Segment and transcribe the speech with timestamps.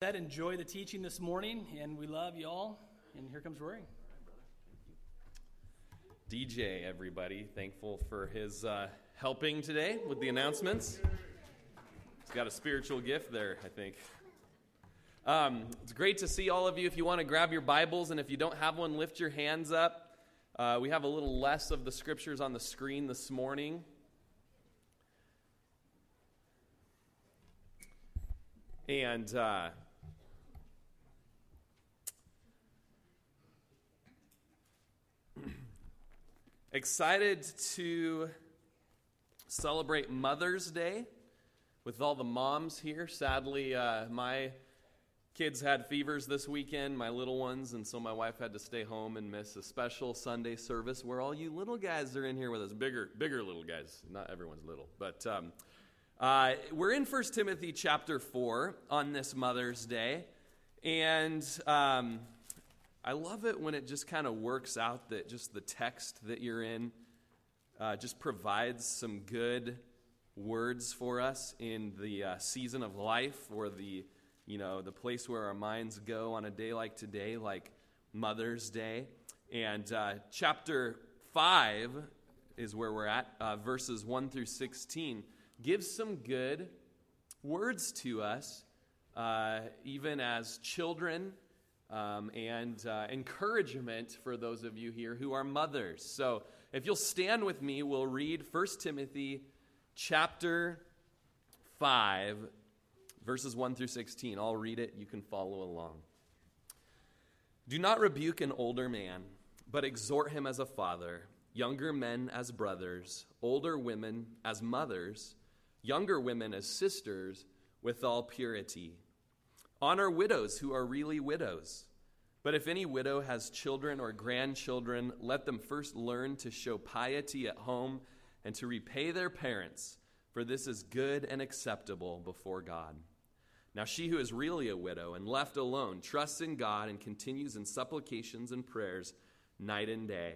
[0.00, 2.88] That enjoy the teaching this morning, and we love you all.
[3.18, 3.82] And here comes Rory.
[6.30, 11.00] DJ, everybody, thankful for his uh, helping today with the announcements.
[12.22, 13.96] He's got a spiritual gift there, I think.
[15.26, 16.86] Um, it's great to see all of you.
[16.86, 19.28] If you want to grab your Bibles, and if you don't have one, lift your
[19.28, 20.16] hands up.
[20.58, 23.84] Uh, we have a little less of the scriptures on the screen this morning.
[28.88, 29.68] And uh,
[36.72, 38.30] Excited to
[39.48, 41.04] celebrate Mother's Day
[41.82, 43.08] with all the moms here.
[43.08, 44.52] Sadly, uh, my
[45.34, 48.84] kids had fevers this weekend, my little ones, and so my wife had to stay
[48.84, 52.52] home and miss a special Sunday service where all you little guys are in here
[52.52, 52.72] with us.
[52.72, 54.04] Bigger, bigger little guys.
[54.08, 55.52] Not everyone's little, but um,
[56.20, 60.24] uh, we're in 1 Timothy chapter 4 on this Mother's Day.
[60.84, 62.20] And um,
[63.02, 66.42] I love it when it just kind of works out that just the text that
[66.42, 66.92] you're in
[67.80, 69.78] uh, just provides some good
[70.36, 74.04] words for us in the uh, season of life or the
[74.44, 77.70] you know the place where our minds go on a day like today like
[78.12, 79.06] mother's day.
[79.50, 80.96] And uh, chapter
[81.32, 82.02] 5
[82.58, 85.24] is where we're at uh, verses 1 through 16
[85.62, 86.68] gives some good
[87.42, 88.64] words to us
[89.16, 91.32] uh, even as children
[91.90, 96.04] um, and uh, encouragement for those of you here who are mothers.
[96.04, 99.42] So, if you'll stand with me, we'll read 1 Timothy
[99.96, 100.78] chapter
[101.80, 102.36] 5,
[103.24, 104.38] verses 1 through 16.
[104.38, 105.96] I'll read it, you can follow along.
[107.66, 109.22] Do not rebuke an older man,
[109.70, 115.34] but exhort him as a father, younger men as brothers, older women as mothers,
[115.82, 117.44] younger women as sisters,
[117.82, 118.94] with all purity.
[119.82, 121.86] Honor widows who are really widows.
[122.42, 127.48] But if any widow has children or grandchildren, let them first learn to show piety
[127.48, 128.00] at home
[128.44, 129.98] and to repay their parents,
[130.32, 132.94] for this is good and acceptable before God.
[133.74, 137.56] Now, she who is really a widow and left alone trusts in God and continues
[137.56, 139.14] in supplications and prayers
[139.58, 140.34] night and day.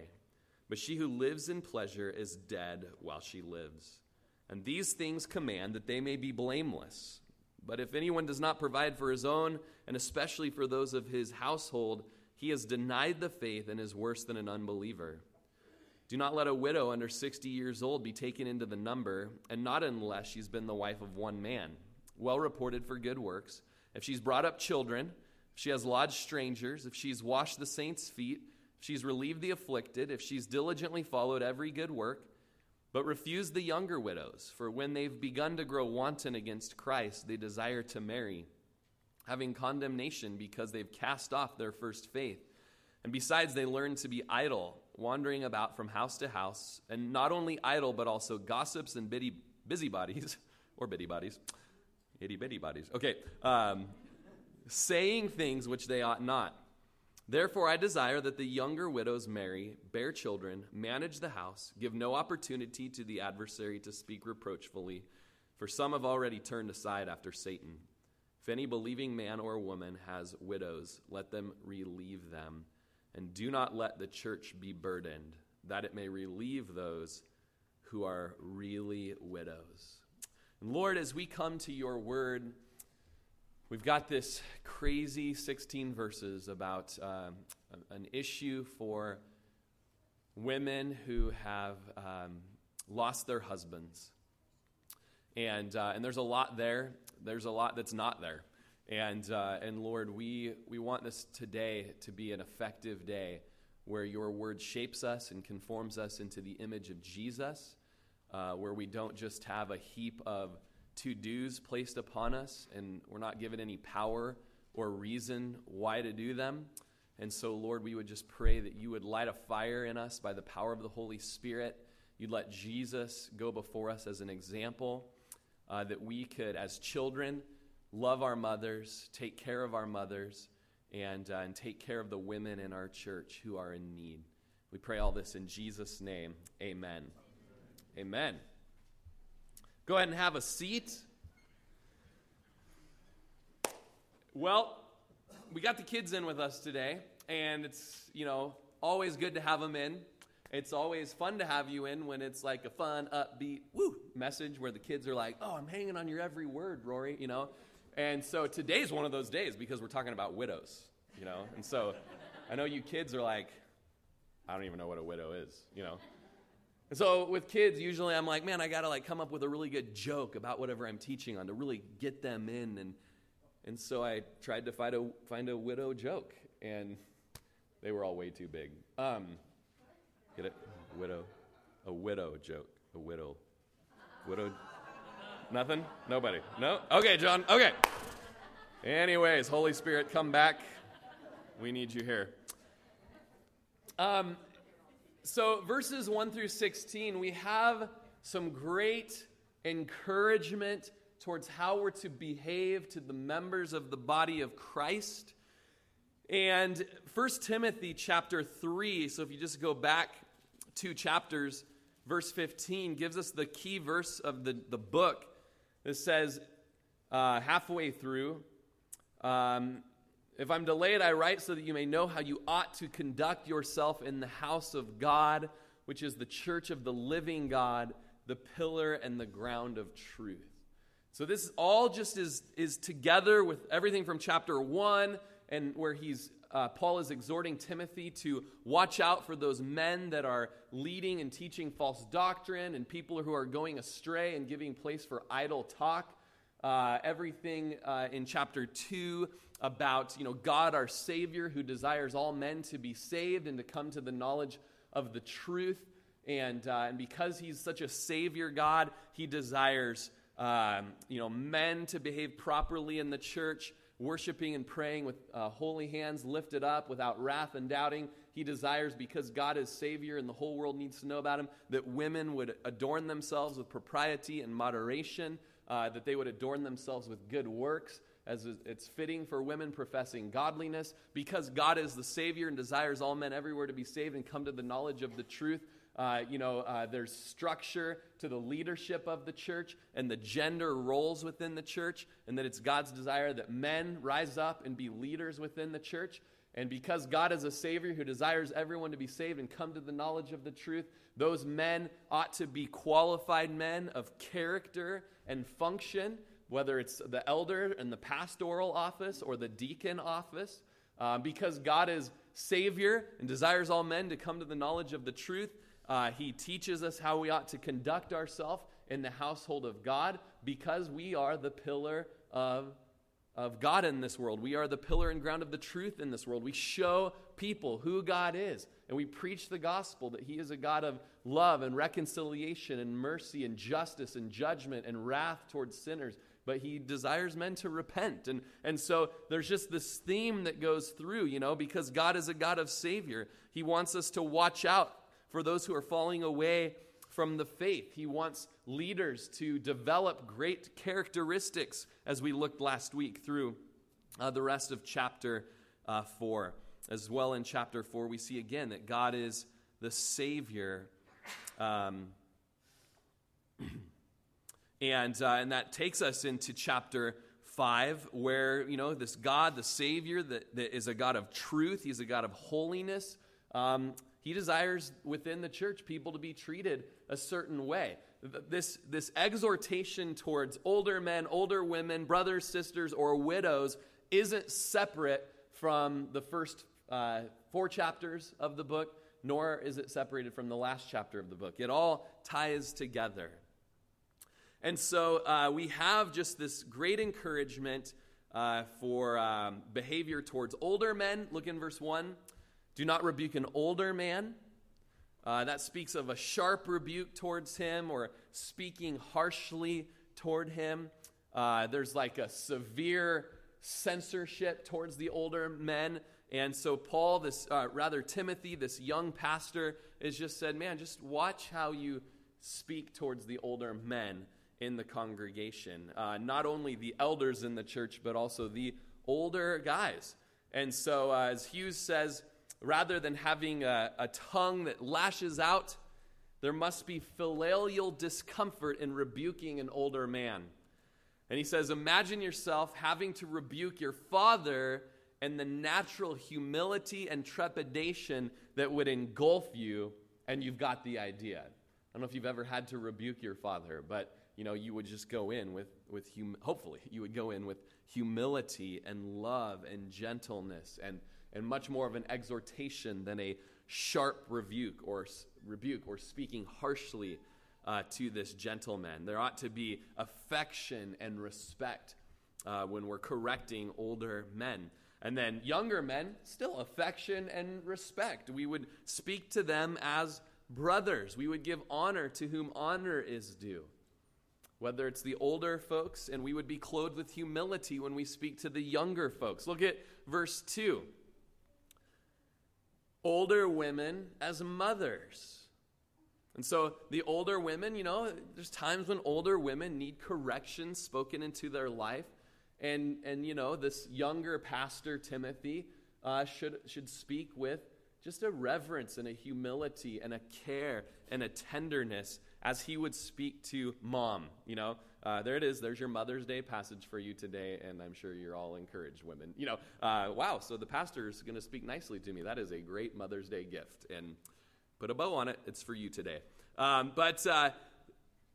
[0.69, 3.99] But she who lives in pleasure is dead while she lives.
[4.49, 7.19] And these things command that they may be blameless.
[7.65, 11.31] But if anyone does not provide for his own, and especially for those of his
[11.31, 12.03] household,
[12.35, 15.21] he has denied the faith and is worse than an unbeliever.
[16.07, 19.63] Do not let a widow under 60 years old be taken into the number, and
[19.63, 21.71] not unless she's been the wife of one man,
[22.17, 23.61] well reported for good works.
[23.95, 25.11] If she's brought up children,
[25.55, 28.41] if she has lodged strangers, if she's washed the saints' feet,
[28.77, 32.25] if she's relieved the afflicted, if she's diligently followed every good work,
[32.95, 37.35] but refuse the younger widows, for when they've begun to grow wanton against Christ, they
[37.35, 38.45] desire to marry,
[39.27, 42.39] having condemnation because they've cast off their first faith.
[43.03, 47.33] And besides, they learn to be idle, wandering about from house to house, and not
[47.33, 50.37] only idle, but also gossips and bitty, busybodies,
[50.77, 51.37] or bitty bodies,
[52.21, 52.89] itty bitty bodies.
[52.95, 53.87] Okay, um,
[54.69, 56.55] saying things which they ought not
[57.27, 62.13] Therefore, I desire that the younger widows marry, bear children, manage the house, give no
[62.13, 65.03] opportunity to the adversary to speak reproachfully,
[65.57, 67.77] for some have already turned aside after Satan.
[68.43, 72.65] If any believing man or woman has widows, let them relieve them,
[73.15, 75.35] and do not let the church be burdened,
[75.67, 77.23] that it may relieve those
[77.85, 79.97] who are really widows.
[80.61, 82.53] And Lord, as we come to your word,
[83.67, 87.33] We've got this crazy 16 verses about um,
[87.89, 89.17] an issue for
[90.35, 92.41] women who have um,
[92.87, 94.11] lost their husbands.
[95.35, 96.91] And, uh, and there's a lot there.
[97.23, 98.43] There's a lot that's not there.
[98.87, 103.41] And, uh, and Lord, we, we want this today to be an effective day
[103.85, 107.77] where your word shapes us and conforms us into the image of Jesus,
[108.31, 110.59] uh, where we don't just have a heap of
[110.97, 114.37] to dos placed upon us, and we're not given any power
[114.73, 116.65] or reason why to do them.
[117.19, 120.19] And so, Lord, we would just pray that you would light a fire in us
[120.19, 121.77] by the power of the Holy Spirit.
[122.17, 125.07] You'd let Jesus go before us as an example,
[125.69, 127.41] uh, that we could, as children,
[127.91, 130.49] love our mothers, take care of our mothers,
[130.91, 134.19] and, uh, and take care of the women in our church who are in need.
[134.71, 136.35] We pray all this in Jesus' name.
[136.61, 137.03] Amen.
[137.97, 138.35] Amen.
[139.85, 140.91] Go ahead and have a seat.
[144.33, 144.81] Well,
[145.53, 146.97] we got the kids in with us today,
[147.29, 149.99] and it's, you know, always good to have them in.
[150.51, 154.59] It's always fun to have you in when it's like a fun, upbeat, woo message
[154.59, 157.49] where the kids are like, oh, I'm hanging on your every word, Rory, you know.
[157.95, 160.81] And so today's one of those days because we're talking about widows,
[161.19, 161.43] you know?
[161.55, 161.93] And so
[162.51, 163.49] I know you kids are like,
[164.49, 165.99] I don't even know what a widow is, you know?
[166.89, 169.43] And so with kids, usually I'm like, man, I got to like come up with
[169.43, 172.77] a really good joke about whatever I'm teaching on to really get them in.
[172.77, 172.93] And,
[173.65, 176.95] and so I tried to find a, find a widow joke, and
[177.81, 178.71] they were all way too big.
[178.97, 179.25] Um,
[180.35, 180.53] get it?
[180.97, 181.23] Widow.
[181.87, 182.69] A widow joke.
[182.93, 183.35] A widow.
[184.27, 184.51] Widow.
[185.51, 185.83] Nothing?
[186.09, 186.39] Nobody?
[186.59, 186.79] No?
[186.91, 187.45] Okay, John.
[187.49, 187.71] Okay.
[188.83, 190.59] Anyways, Holy Spirit, come back.
[191.59, 192.29] We need you here.
[193.97, 194.37] Um,
[195.27, 197.89] so, verses 1 through 16, we have
[198.21, 199.25] some great
[199.65, 205.33] encouragement towards how we're to behave to the members of the body of Christ.
[206.29, 206.85] And
[207.15, 210.09] 1 Timothy chapter 3, so if you just go back
[210.75, 211.63] two chapters,
[212.05, 215.25] verse 15 gives us the key verse of the, the book.
[215.85, 216.39] It says,
[217.11, 218.43] uh, halfway through,
[219.21, 219.81] um,
[220.37, 223.47] if I'm delayed, I write so that you may know how you ought to conduct
[223.47, 225.49] yourself in the house of God,
[225.85, 227.93] which is the church of the living God,
[228.27, 230.47] the pillar and the ground of truth.
[231.11, 235.17] So this all just is, is together with everything from chapter 1
[235.49, 240.23] and where he's uh, Paul is exhorting Timothy to watch out for those men that
[240.23, 245.05] are leading and teaching false doctrine and people who are going astray and giving place
[245.05, 246.15] for idle talk.
[246.63, 249.27] Uh, everything uh, in chapter 2
[249.61, 253.63] about you know God our Savior who desires all men to be saved and to
[253.63, 254.59] come to the knowledge
[254.93, 255.77] of the truth.
[256.27, 261.85] And, uh, and because he's such a Savior God, he desires um, you know men
[261.87, 266.89] to behave properly in the church, worshiping and praying with uh, holy hands lifted up
[266.89, 268.09] without wrath and doubting.
[268.33, 271.47] He desires, because God is Savior and the whole world needs to know about Him,
[271.69, 277.07] that women would adorn themselves with propriety and moderation, uh, that they would adorn themselves
[277.07, 282.47] with good works as it's fitting for women professing godliness, because God is the Savior
[282.47, 285.23] and desires all men everywhere to be saved and come to the knowledge of the
[285.23, 285.61] truth.
[285.95, 290.75] Uh, you know, uh, there's structure to the leadership of the church and the gender
[290.75, 294.89] roles within the church, and that it's God's desire that men rise up and be
[294.89, 296.21] leaders within the church.
[296.55, 299.81] And because God is a Savior who desires everyone to be saved and come to
[299.81, 300.85] the knowledge of the truth,
[301.17, 306.17] those men ought to be qualified men of character and function
[306.49, 310.61] whether it's the elder and the pastoral office or the deacon office,
[310.99, 315.05] uh, because God is Savior and desires all men to come to the knowledge of
[315.05, 315.49] the truth.
[315.87, 320.19] Uh, he teaches us how we ought to conduct ourselves in the household of God
[320.43, 322.73] because we are the pillar of,
[323.35, 324.41] of God in this world.
[324.41, 326.43] We are the pillar and ground of the truth in this world.
[326.43, 330.57] We show people who God is, and we preach the gospel that He is a
[330.57, 336.17] God of love and reconciliation and mercy and justice and judgment and wrath towards sinners
[336.45, 338.27] but he desires men to repent.
[338.27, 342.29] And, and so there's just this theme that goes through, you know, because God is
[342.29, 343.27] a God of Savior.
[343.51, 344.93] He wants us to watch out
[345.31, 346.75] for those who are falling away
[347.15, 347.93] from the faith.
[347.93, 353.55] He wants leaders to develop great characteristics as we looked last week through
[354.19, 355.45] uh, the rest of chapter
[355.87, 356.53] uh, 4.
[356.89, 359.45] As well in chapter 4, we see again that God is
[359.81, 360.89] the Savior.
[361.59, 362.07] Um,
[364.81, 367.15] And, uh, and that takes us into chapter
[367.45, 371.83] 5, where, you know, this God, the Savior, that, that is a God of truth,
[371.83, 373.17] He's a God of holiness.
[373.53, 373.93] Um,
[374.25, 377.95] he desires within the church people to be treated a certain way.
[378.49, 383.77] This, this exhortation towards older men, older women, brothers, sisters, or widows
[384.09, 390.33] isn't separate from the first uh, four chapters of the book, nor is it separated
[390.33, 391.53] from the last chapter of the book.
[391.59, 393.29] It all ties together.
[394.63, 397.93] And so uh, we have just this great encouragement
[398.33, 401.27] uh, for um, behavior towards older men.
[401.29, 402.15] Look in verse 1.
[402.75, 404.35] Do not rebuke an older man.
[405.23, 410.91] Uh, that speaks of a sharp rebuke towards him or speaking harshly toward him.
[411.33, 413.27] Uh, there's like a severe
[413.61, 415.99] censorship towards the older men.
[416.31, 421.01] And so, Paul, this uh, rather Timothy, this young pastor, has just said, Man, just
[421.01, 422.01] watch how you
[422.41, 424.25] speak towards the older men
[424.59, 425.91] in the congregation.
[425.95, 428.75] Uh, not only the elders in the church, but also the
[429.07, 430.15] older guys.
[430.53, 432.21] And so, uh, as Hughes says,
[432.65, 435.75] rather than having a, a tongue that lashes out,
[436.41, 440.43] there must be filial discomfort in rebuking an older man.
[441.29, 444.83] And he says, Imagine yourself having to rebuke your father
[445.21, 449.91] and the natural humility and trepidation that would engulf you,
[450.27, 451.39] and you've got the idea.
[451.39, 454.73] I don't know if you've ever had to rebuke your father, but you know, you
[454.73, 459.21] would just go in with, with hum- hopefully, you would go in with humility and
[459.21, 460.99] love and gentleness and,
[461.35, 463.37] and much more of an exhortation than a
[463.67, 465.05] sharp rebuke or
[465.45, 467.19] rebuke or speaking harshly
[467.65, 469.05] uh, to this gentleman.
[469.05, 471.95] There ought to be affection and respect
[472.45, 474.69] uh, when we're correcting older men.
[475.01, 478.29] And then younger men, still affection and respect.
[478.29, 481.17] We would speak to them as brothers.
[481.17, 483.63] We would give honor to whom honor is due.
[484.59, 488.41] Whether it's the older folks, and we would be clothed with humility when we speak
[488.41, 489.47] to the younger folks.
[489.47, 489.77] Look at
[490.07, 490.81] verse 2.
[493.05, 495.45] Older women as mothers.
[496.35, 501.23] And so the older women, you know, there's times when older women need correction spoken
[501.23, 502.05] into their life.
[502.59, 505.67] And, and you know, this younger pastor, Timothy,
[506.03, 507.61] uh, should, should speak with
[508.03, 512.93] just a reverence and a humility and a care and a tenderness as he would
[512.93, 514.25] speak to mom.
[514.45, 515.61] You know, uh, there it is.
[515.61, 519.33] There's your Mother's Day passage for you today, and I'm sure you're all encouraged, women.
[519.37, 522.23] You know, uh, wow, so the pastor's going to speak nicely to me.
[522.23, 523.85] That is a great Mother's Day gift.
[523.95, 524.15] And
[524.79, 526.19] put a bow on it, it's for you today.
[526.57, 527.51] Um, but uh,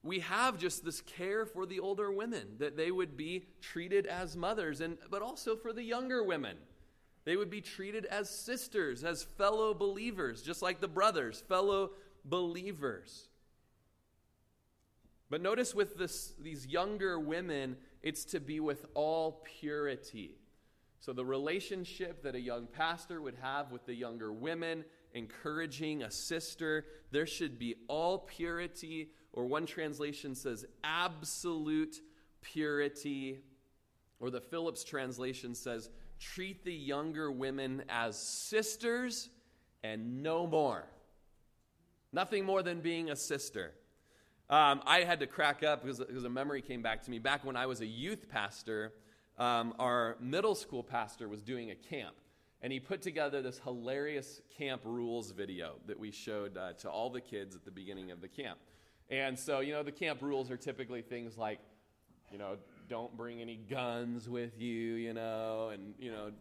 [0.03, 4.37] we have just this care for the older women that they would be treated as
[4.37, 6.57] mothers and but also for the younger women
[7.25, 11.91] they would be treated as sisters as fellow believers just like the brothers fellow
[12.25, 13.29] believers
[15.31, 20.37] but notice with this, these younger women it's to be with all purity
[21.01, 24.85] so the relationship that a young pastor would have with the younger women
[25.15, 32.01] encouraging a sister there should be all purity or one translation says absolute
[32.41, 33.41] purity,
[34.19, 39.31] or the Phillips translation says treat the younger women as sisters
[39.83, 40.85] and no more.
[42.13, 43.73] Nothing more than being a sister.
[44.51, 47.21] Um, I had to crack up because, because, a memory came back to me.
[47.21, 48.93] Back when I was a youth pastor,
[49.39, 52.17] um, our middle school pastor was doing a camp.
[52.61, 57.11] And he put together this hilarious camp rules video that we showed uh, to all
[57.11, 58.59] the kids at the beginning of the camp.
[59.09, 61.61] And so, you know, the camp rules are typically things like,
[62.33, 62.57] you know,
[62.89, 66.33] don't bring any guns with you, you know, and, you know,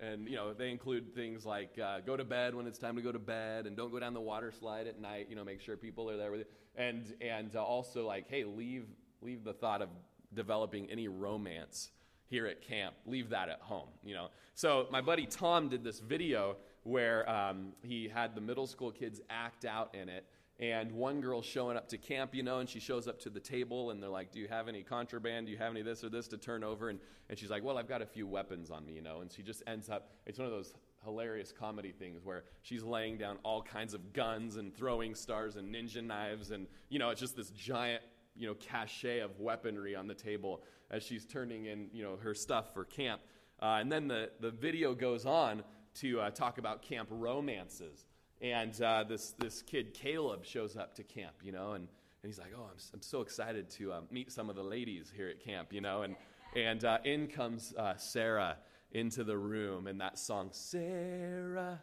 [0.00, 3.02] and, you know, they include things like uh, go to bed when it's time to
[3.02, 5.60] go to bed and don't go down the water slide at night, you know, make
[5.60, 6.46] sure people are there with you.
[6.76, 8.86] And, and uh, also, like, hey, leave,
[9.20, 9.88] leave the thought of
[10.34, 11.90] developing any romance
[12.28, 12.94] here at camp.
[13.06, 14.28] Leave that at home, you know.
[14.54, 19.20] So my buddy Tom did this video where um, he had the middle school kids
[19.28, 20.24] act out in it
[20.60, 23.40] and one girl's showing up to camp, you know, and she shows up to the
[23.40, 25.46] table and they're like, Do you have any contraband?
[25.46, 26.90] Do you have any this or this to turn over?
[26.90, 27.00] And,
[27.30, 29.22] and she's like, Well, I've got a few weapons on me, you know.
[29.22, 33.16] And she just ends up, it's one of those hilarious comedy things where she's laying
[33.16, 36.50] down all kinds of guns and throwing stars and ninja knives.
[36.50, 38.02] And, you know, it's just this giant,
[38.36, 42.34] you know, cachet of weaponry on the table as she's turning in, you know, her
[42.34, 43.22] stuff for camp.
[43.62, 45.62] Uh, and then the, the video goes on
[45.94, 48.04] to uh, talk about camp romances.
[48.40, 51.86] And uh, this, this kid, Caleb, shows up to camp, you know, and,
[52.22, 55.12] and he's like, Oh, I'm, I'm so excited to uh, meet some of the ladies
[55.14, 56.02] here at camp, you know.
[56.02, 56.16] And,
[56.56, 58.56] and uh, in comes uh, Sarah
[58.92, 61.80] into the room, and that song, Sarah,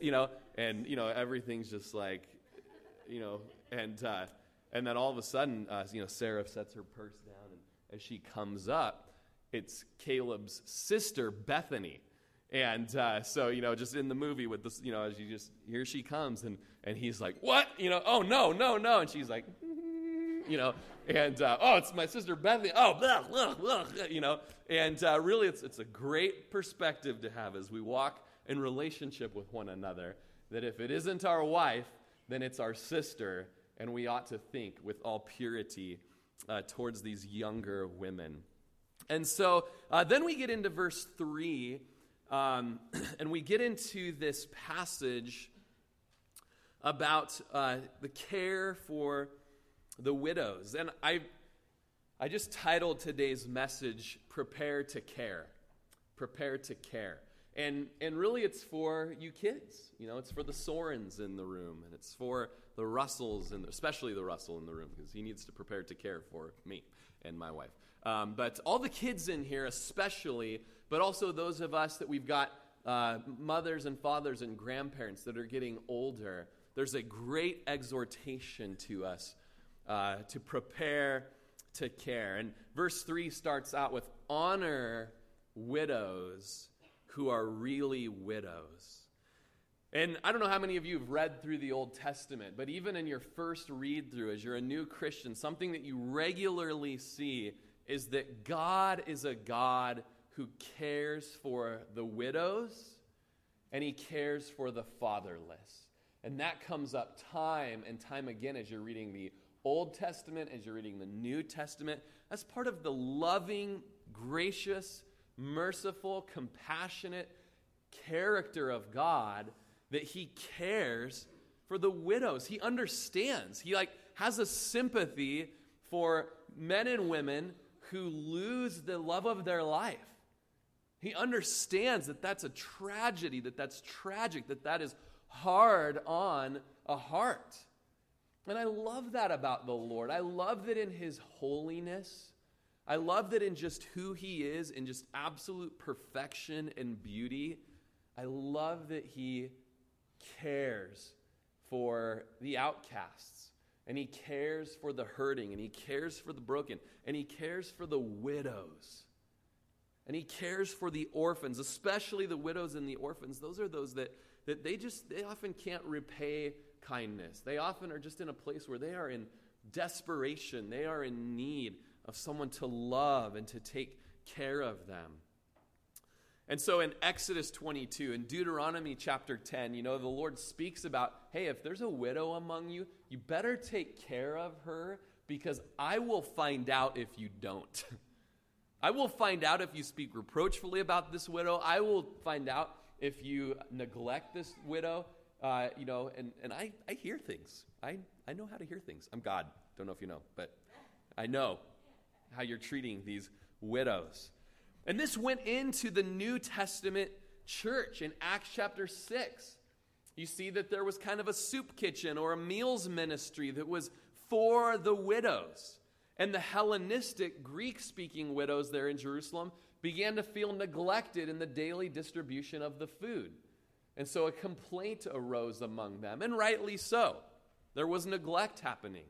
[0.00, 2.28] you know, and, you know, everything's just like,
[3.08, 3.40] you know,
[3.72, 4.26] and, uh,
[4.72, 7.60] and then all of a sudden, uh, you know, Sarah sets her purse down, and
[7.92, 9.10] as she comes up,
[9.52, 12.00] it's Caleb's sister, Bethany
[12.52, 15.28] and uh, so, you know, just in the movie with this, you know, as you
[15.28, 17.66] just, here she comes, and, and he's like, what?
[17.76, 19.00] You know, oh, no, no, no.
[19.00, 19.44] And she's like,
[20.48, 20.74] you know,
[21.08, 22.70] and, uh, oh, it's my sister Bethany.
[22.74, 24.38] Oh, blah, blah, blah, you know.
[24.70, 29.34] And uh, really, it's, it's a great perspective to have as we walk in relationship
[29.34, 30.16] with one another
[30.50, 31.86] that if it isn't our wife,
[32.28, 33.48] then it's our sister,
[33.78, 35.98] and we ought to think with all purity
[36.48, 38.38] uh, towards these younger women.
[39.08, 41.80] And so uh, then we get into verse 3
[42.30, 42.80] um,
[43.18, 45.50] and we get into this passage
[46.82, 49.28] about uh, the care for
[49.98, 50.74] the widows.
[50.74, 51.20] And I,
[52.20, 55.46] I just titled today's message, Prepare to Care.
[56.16, 57.18] Prepare to Care.
[57.56, 59.92] And, and really, it's for you kids.
[59.98, 63.64] You know, it's for the Sorens in the room, and it's for the Russells, and
[63.66, 66.82] especially the Russell in the room, because he needs to prepare to care for me
[67.22, 67.70] and my wife.
[68.06, 72.26] Um, but all the kids in here, especially, but also those of us that we've
[72.26, 72.52] got
[72.86, 76.46] uh, mothers and fathers and grandparents that are getting older,
[76.76, 79.34] there's a great exhortation to us
[79.88, 81.26] uh, to prepare
[81.74, 82.36] to care.
[82.36, 85.12] And verse 3 starts out with honor
[85.56, 86.68] widows
[87.06, 89.00] who are really widows.
[89.92, 92.68] And I don't know how many of you have read through the Old Testament, but
[92.68, 96.98] even in your first read through, as you're a new Christian, something that you regularly
[96.98, 97.52] see
[97.86, 102.72] is that God is a God who cares for the widows
[103.72, 105.88] and he cares for the fatherless.
[106.24, 109.32] And that comes up time and time again as you're reading the
[109.64, 112.00] Old Testament, as you're reading the New Testament.
[112.30, 115.02] That's part of the loving, gracious,
[115.36, 117.30] merciful, compassionate
[118.08, 119.50] character of God
[119.90, 121.26] that he cares
[121.68, 122.46] for the widows.
[122.46, 123.60] He understands.
[123.60, 125.50] He like has a sympathy
[125.90, 127.52] for men and women
[127.90, 129.96] who lose the love of their life.
[131.00, 134.94] He understands that that's a tragedy, that that's tragic, that that is
[135.28, 137.54] hard on a heart.
[138.48, 140.10] And I love that about the Lord.
[140.10, 142.32] I love that in his holiness,
[142.88, 147.58] I love that in just who he is, in just absolute perfection and beauty,
[148.16, 149.48] I love that he
[150.40, 151.12] cares
[151.68, 153.50] for the outcasts,
[153.86, 157.70] and he cares for the hurting, and he cares for the broken, and he cares
[157.70, 159.04] for the widows.
[160.06, 163.40] And he cares for the orphans, especially the widows and the orphans.
[163.40, 164.16] Those are those that,
[164.46, 167.40] that they just, they often can't repay kindness.
[167.40, 169.26] They often are just in a place where they are in
[169.72, 170.70] desperation.
[170.70, 175.12] They are in need of someone to love and to take care of them.
[176.48, 181.12] And so in Exodus 22, in Deuteronomy chapter 10, you know, the Lord speaks about
[181.32, 185.98] hey, if there's a widow among you, you better take care of her because I
[185.98, 187.84] will find out if you don't.
[188.82, 191.60] I will find out if you speak reproachfully about this widow.
[191.64, 195.06] I will find out if you neglect this widow.
[195.42, 197.64] Uh, you know, and, and I, I hear things.
[197.82, 199.08] I, I know how to hear things.
[199.12, 199.46] I'm God.
[199.76, 200.56] Don't know if you know, but
[201.18, 201.58] I know
[202.34, 204.30] how you're treating these widows.
[204.86, 207.10] And this went into the New Testament
[207.44, 209.56] church in Acts chapter 6.
[210.16, 213.68] You see that there was kind of a soup kitchen or a meals ministry that
[213.68, 213.90] was
[214.28, 215.80] for the widows.
[216.16, 219.52] And the Hellenistic, Greek speaking widows there in Jerusalem
[219.82, 223.32] began to feel neglected in the daily distribution of the food.
[223.96, 227.16] And so a complaint arose among them, and rightly so.
[227.74, 229.04] There was neglect happening.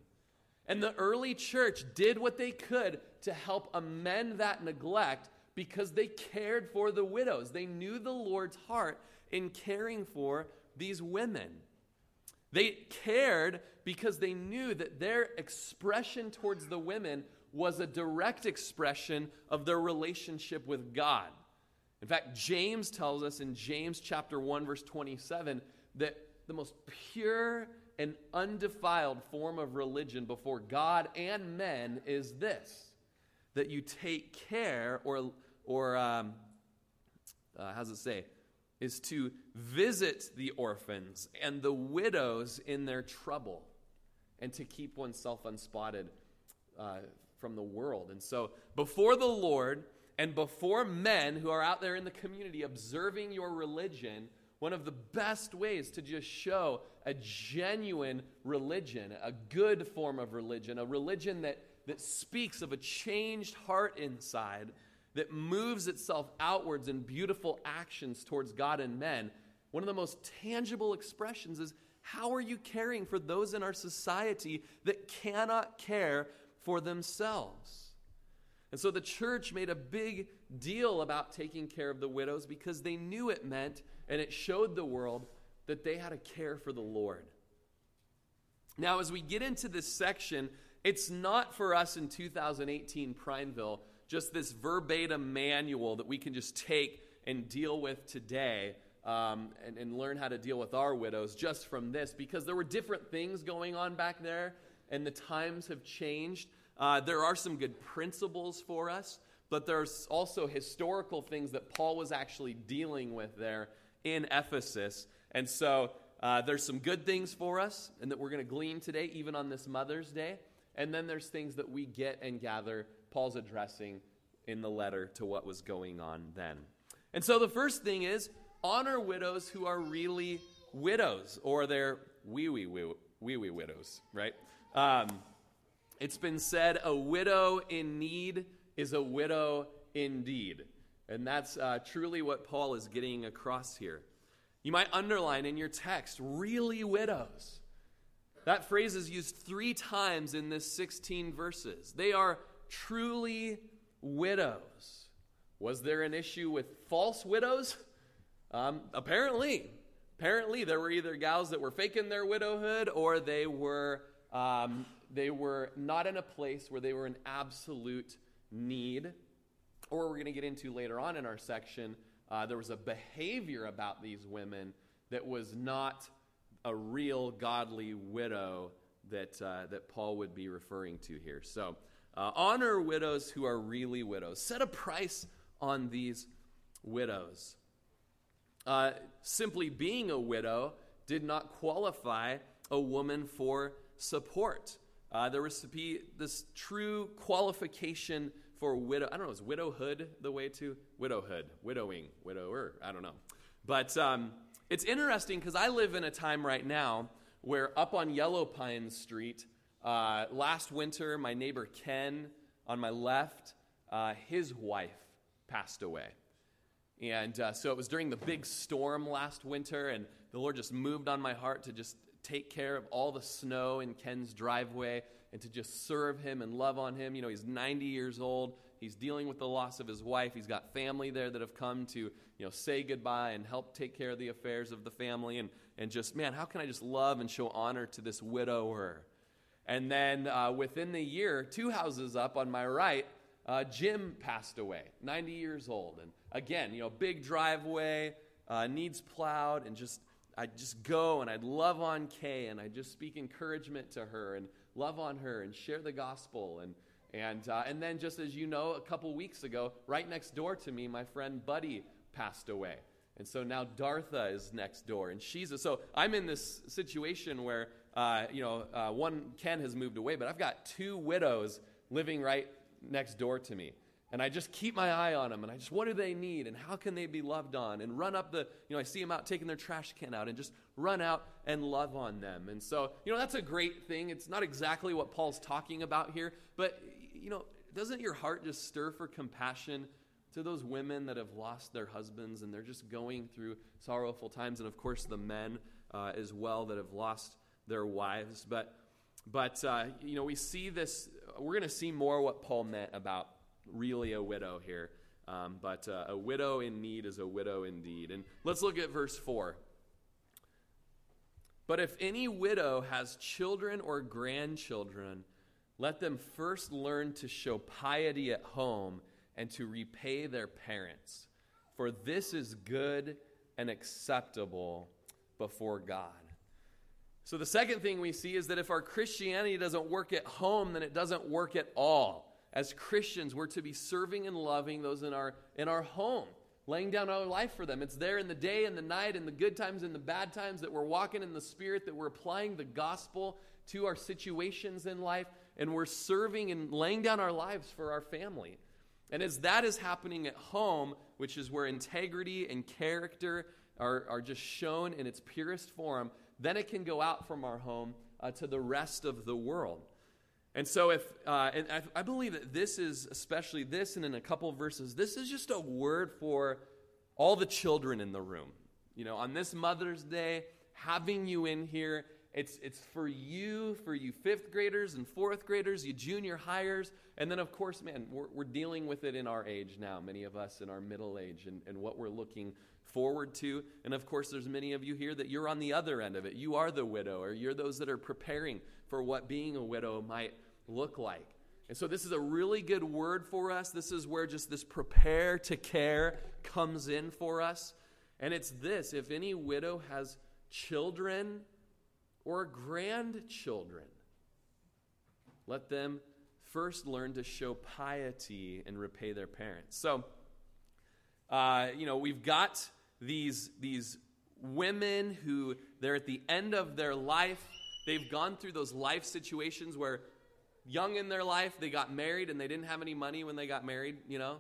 [0.66, 6.06] And the early church did what they could to help amend that neglect because they
[6.06, 7.50] cared for the widows.
[7.50, 9.00] They knew the Lord's heart
[9.32, 11.48] in caring for these women.
[12.52, 19.30] They cared because they knew that their expression towards the women was a direct expression
[19.50, 21.28] of their relationship with God.
[22.02, 25.62] In fact, James tells us in James chapter 1 verse 27
[25.94, 26.16] that
[26.46, 26.74] the most
[27.12, 27.66] pure
[27.98, 32.90] and undefiled form of religion before God and men is this
[33.54, 35.32] that you take care or
[35.66, 36.32] or um,
[37.58, 38.24] uh, how's it say?
[38.80, 43.62] Is to visit the orphans and the widows in their trouble
[44.38, 46.06] and to keep oneself unspotted
[46.78, 46.98] uh,
[47.40, 48.10] from the world.
[48.10, 49.84] And so, before the Lord
[50.18, 54.84] and before men who are out there in the community observing your religion, one of
[54.84, 60.84] the best ways to just show a genuine religion, a good form of religion, a
[60.84, 64.68] religion that, that speaks of a changed heart inside
[65.16, 69.30] that moves itself outwards in beautiful actions towards God and men,
[69.70, 73.72] one of the most tangible expressions is how are you caring for those in our
[73.72, 76.28] society that cannot care
[76.62, 77.92] for themselves?
[78.70, 82.82] And so the church made a big deal about taking care of the widows because
[82.82, 85.26] they knew it meant and it showed the world
[85.66, 87.24] that they had a care for the Lord.
[88.76, 90.50] Now, as we get into this section,
[90.84, 96.56] it's not for us in 2018 Prineville just this verbatim manual that we can just
[96.66, 101.34] take and deal with today um, and, and learn how to deal with our widows
[101.34, 104.54] just from this because there were different things going on back there
[104.90, 106.48] and the times have changed.
[106.78, 109.18] Uh, there are some good principles for us,
[109.50, 113.68] but there's also historical things that Paul was actually dealing with there
[114.04, 115.06] in Ephesus.
[115.32, 115.92] And so
[116.22, 119.34] uh, there's some good things for us and that we're going to glean today, even
[119.34, 120.38] on this Mother's Day.
[120.74, 124.00] And then there's things that we get and gather Paul's addressing
[124.46, 126.56] in the letter to what was going on then.
[127.12, 128.30] And so the first thing is
[128.62, 130.40] honor widows who are really
[130.72, 134.34] widows, or they're wee wee wee wee widows, right?
[134.74, 135.08] Um,
[136.00, 138.44] it's been said a widow in need
[138.76, 140.64] is a widow indeed.
[141.08, 144.02] And that's uh, truly what Paul is getting across here.
[144.62, 147.60] You might underline in your text, really widows.
[148.44, 151.92] That phrase is used three times in this 16 verses.
[151.96, 152.38] They are
[152.68, 153.58] truly
[154.00, 155.06] widows.
[155.58, 157.76] Was there an issue with false widows?
[158.52, 159.70] Um, apparently.
[160.18, 164.02] apparently there were either gals that were faking their widowhood or they were
[164.32, 168.16] um, they were not in a place where they were in absolute
[168.50, 169.12] need
[169.90, 171.96] or we're going to get into later on in our section
[172.30, 174.72] uh, there was a behavior about these women
[175.10, 176.08] that was not
[176.64, 178.72] a real godly widow
[179.10, 181.40] that, uh, that Paul would be referring to here.
[181.42, 181.76] So,
[182.16, 184.40] uh, honor widows who are really widows.
[184.40, 185.26] Set a price
[185.60, 186.26] on these
[186.82, 187.56] widows.
[188.66, 190.72] Uh, simply being a widow
[191.06, 192.38] did not qualify
[192.70, 194.76] a woman for support.
[195.12, 199.08] Uh, there was to be this true qualification for widow.
[199.12, 200.76] I don't know, is widowhood the way to?
[200.98, 203.14] Widowhood, widowing, widower, I don't know.
[203.64, 204.32] But um,
[204.68, 207.10] it's interesting because I live in a time right now
[207.42, 209.46] where up on Yellow Pine Street,
[209.86, 212.26] uh, last winter, my neighbor Ken
[212.66, 213.54] on my left,
[213.92, 214.90] uh, his wife
[215.46, 216.08] passed away.
[217.00, 220.72] And uh, so it was during the big storm last winter, and the Lord just
[220.72, 225.02] moved on my heart to just take care of all the snow in Ken's driveway
[225.32, 227.14] and to just serve him and love on him.
[227.14, 228.54] You know, he's 90 years old.
[228.80, 230.32] He's dealing with the loss of his wife.
[230.34, 233.96] He's got family there that have come to, you know, say goodbye and help take
[233.96, 235.38] care of the affairs of the family.
[235.38, 239.02] And, and just, man, how can I just love and show honor to this widower?
[239.66, 243.06] And then uh, within the year, two houses up on my right,
[243.46, 245.98] uh, Jim passed away, 90 years old.
[246.00, 248.14] And again, you know, big driveway,
[248.48, 250.00] uh, needs plowed, and just,
[250.38, 254.36] I'd just go and I'd love on Kay and I'd just speak encouragement to her
[254.36, 256.60] and love on her and share the gospel.
[256.60, 256.74] And,
[257.12, 260.54] and, uh, and then, just as you know, a couple weeks ago, right next door
[260.56, 262.76] to me, my friend Buddy passed away.
[263.18, 267.44] And so now Dartha is next door, and she's a, so I'm in this situation
[267.44, 271.60] where uh, you know uh, one Ken has moved away, but I've got two widows
[271.90, 272.46] living right
[272.88, 273.72] next door to me,
[274.12, 276.46] and I just keep my eye on them, and I just what do they need,
[276.46, 279.00] and how can they be loved on, and run up the you know I see
[279.00, 282.48] them out taking their trash can out, and just run out and love on them,
[282.50, 284.10] and so you know that's a great thing.
[284.10, 286.80] It's not exactly what Paul's talking about here, but
[287.14, 289.86] you know, doesn't your heart just stir for compassion
[290.34, 294.60] to those women that have lost their husbands and they're just going through sorrowful times,
[294.60, 295.58] and of course the men
[295.94, 298.46] uh, as well that have lost their wives.
[298.48, 298.74] But,
[299.30, 301.08] but uh, you know, we see this.
[301.38, 303.28] We're going to see more what Paul meant about
[303.72, 304.90] really a widow here.
[305.28, 308.10] Um, but uh, a widow in need is a widow indeed.
[308.10, 309.56] And let's look at verse 4.
[311.66, 315.24] But if any widow has children or grandchildren,
[315.78, 319.00] let them first learn to show piety at home
[319.36, 321.26] and to repay their parents,
[321.76, 323.16] for this is good
[323.58, 324.88] and acceptable
[325.38, 326.25] before God.
[327.26, 330.72] So, the second thing we see is that if our Christianity doesn't work at home,
[330.72, 332.32] then it doesn't work at all.
[332.52, 336.28] As Christians, we're to be serving and loving those in our, in our home,
[336.68, 337.82] laying down our life for them.
[337.82, 340.32] It's there in the day and the night, in the good times and the bad
[340.32, 343.38] times, that we're walking in the Spirit, that we're applying the gospel
[343.72, 348.02] to our situations in life and we're serving and laying down our lives for our
[348.02, 348.56] family.
[349.10, 353.46] And as that is happening at home, which is where integrity and character
[353.80, 357.58] are, are just shown in its purest form, then it can go out from our
[357.58, 359.82] home uh, to the rest of the world.
[360.54, 364.14] And so, if uh, and I, I believe that this is especially this, and in
[364.14, 366.58] a couple verses, this is just a word for
[367.16, 368.48] all the children in the room.
[368.94, 373.94] You know, on this Mother's Day, having you in here it's, it's for you, for
[373.94, 376.92] you fifth graders and fourth graders, you junior hires.
[377.16, 380.24] And then, of course, man, we're, we're dealing with it in our age now, many
[380.24, 382.52] of us in our middle age, and, and what we're looking
[382.92, 383.62] forward to.
[383.84, 386.26] And of course, there's many of you here that you're on the other end of
[386.26, 386.34] it.
[386.34, 390.02] You are the widow, or you're those that are preparing for what being a widow
[390.02, 390.34] might
[390.68, 391.26] look like.
[391.68, 393.70] And so, this is a really good word for us.
[393.70, 397.74] This is where just this prepare to care comes in for us.
[398.20, 400.16] And it's this if any widow has
[400.50, 401.40] children,
[402.26, 403.84] or grandchildren.
[405.46, 406.00] Let them
[406.50, 409.76] first learn to show piety and repay their parents.
[409.76, 410.04] So,
[411.30, 412.68] uh, you know, we've got
[413.00, 413.98] these, these
[414.42, 417.42] women who they're at the end of their life.
[417.86, 420.00] They've gone through those life situations where
[420.64, 423.46] young in their life, they got married and they didn't have any money when they
[423.46, 424.38] got married, you know.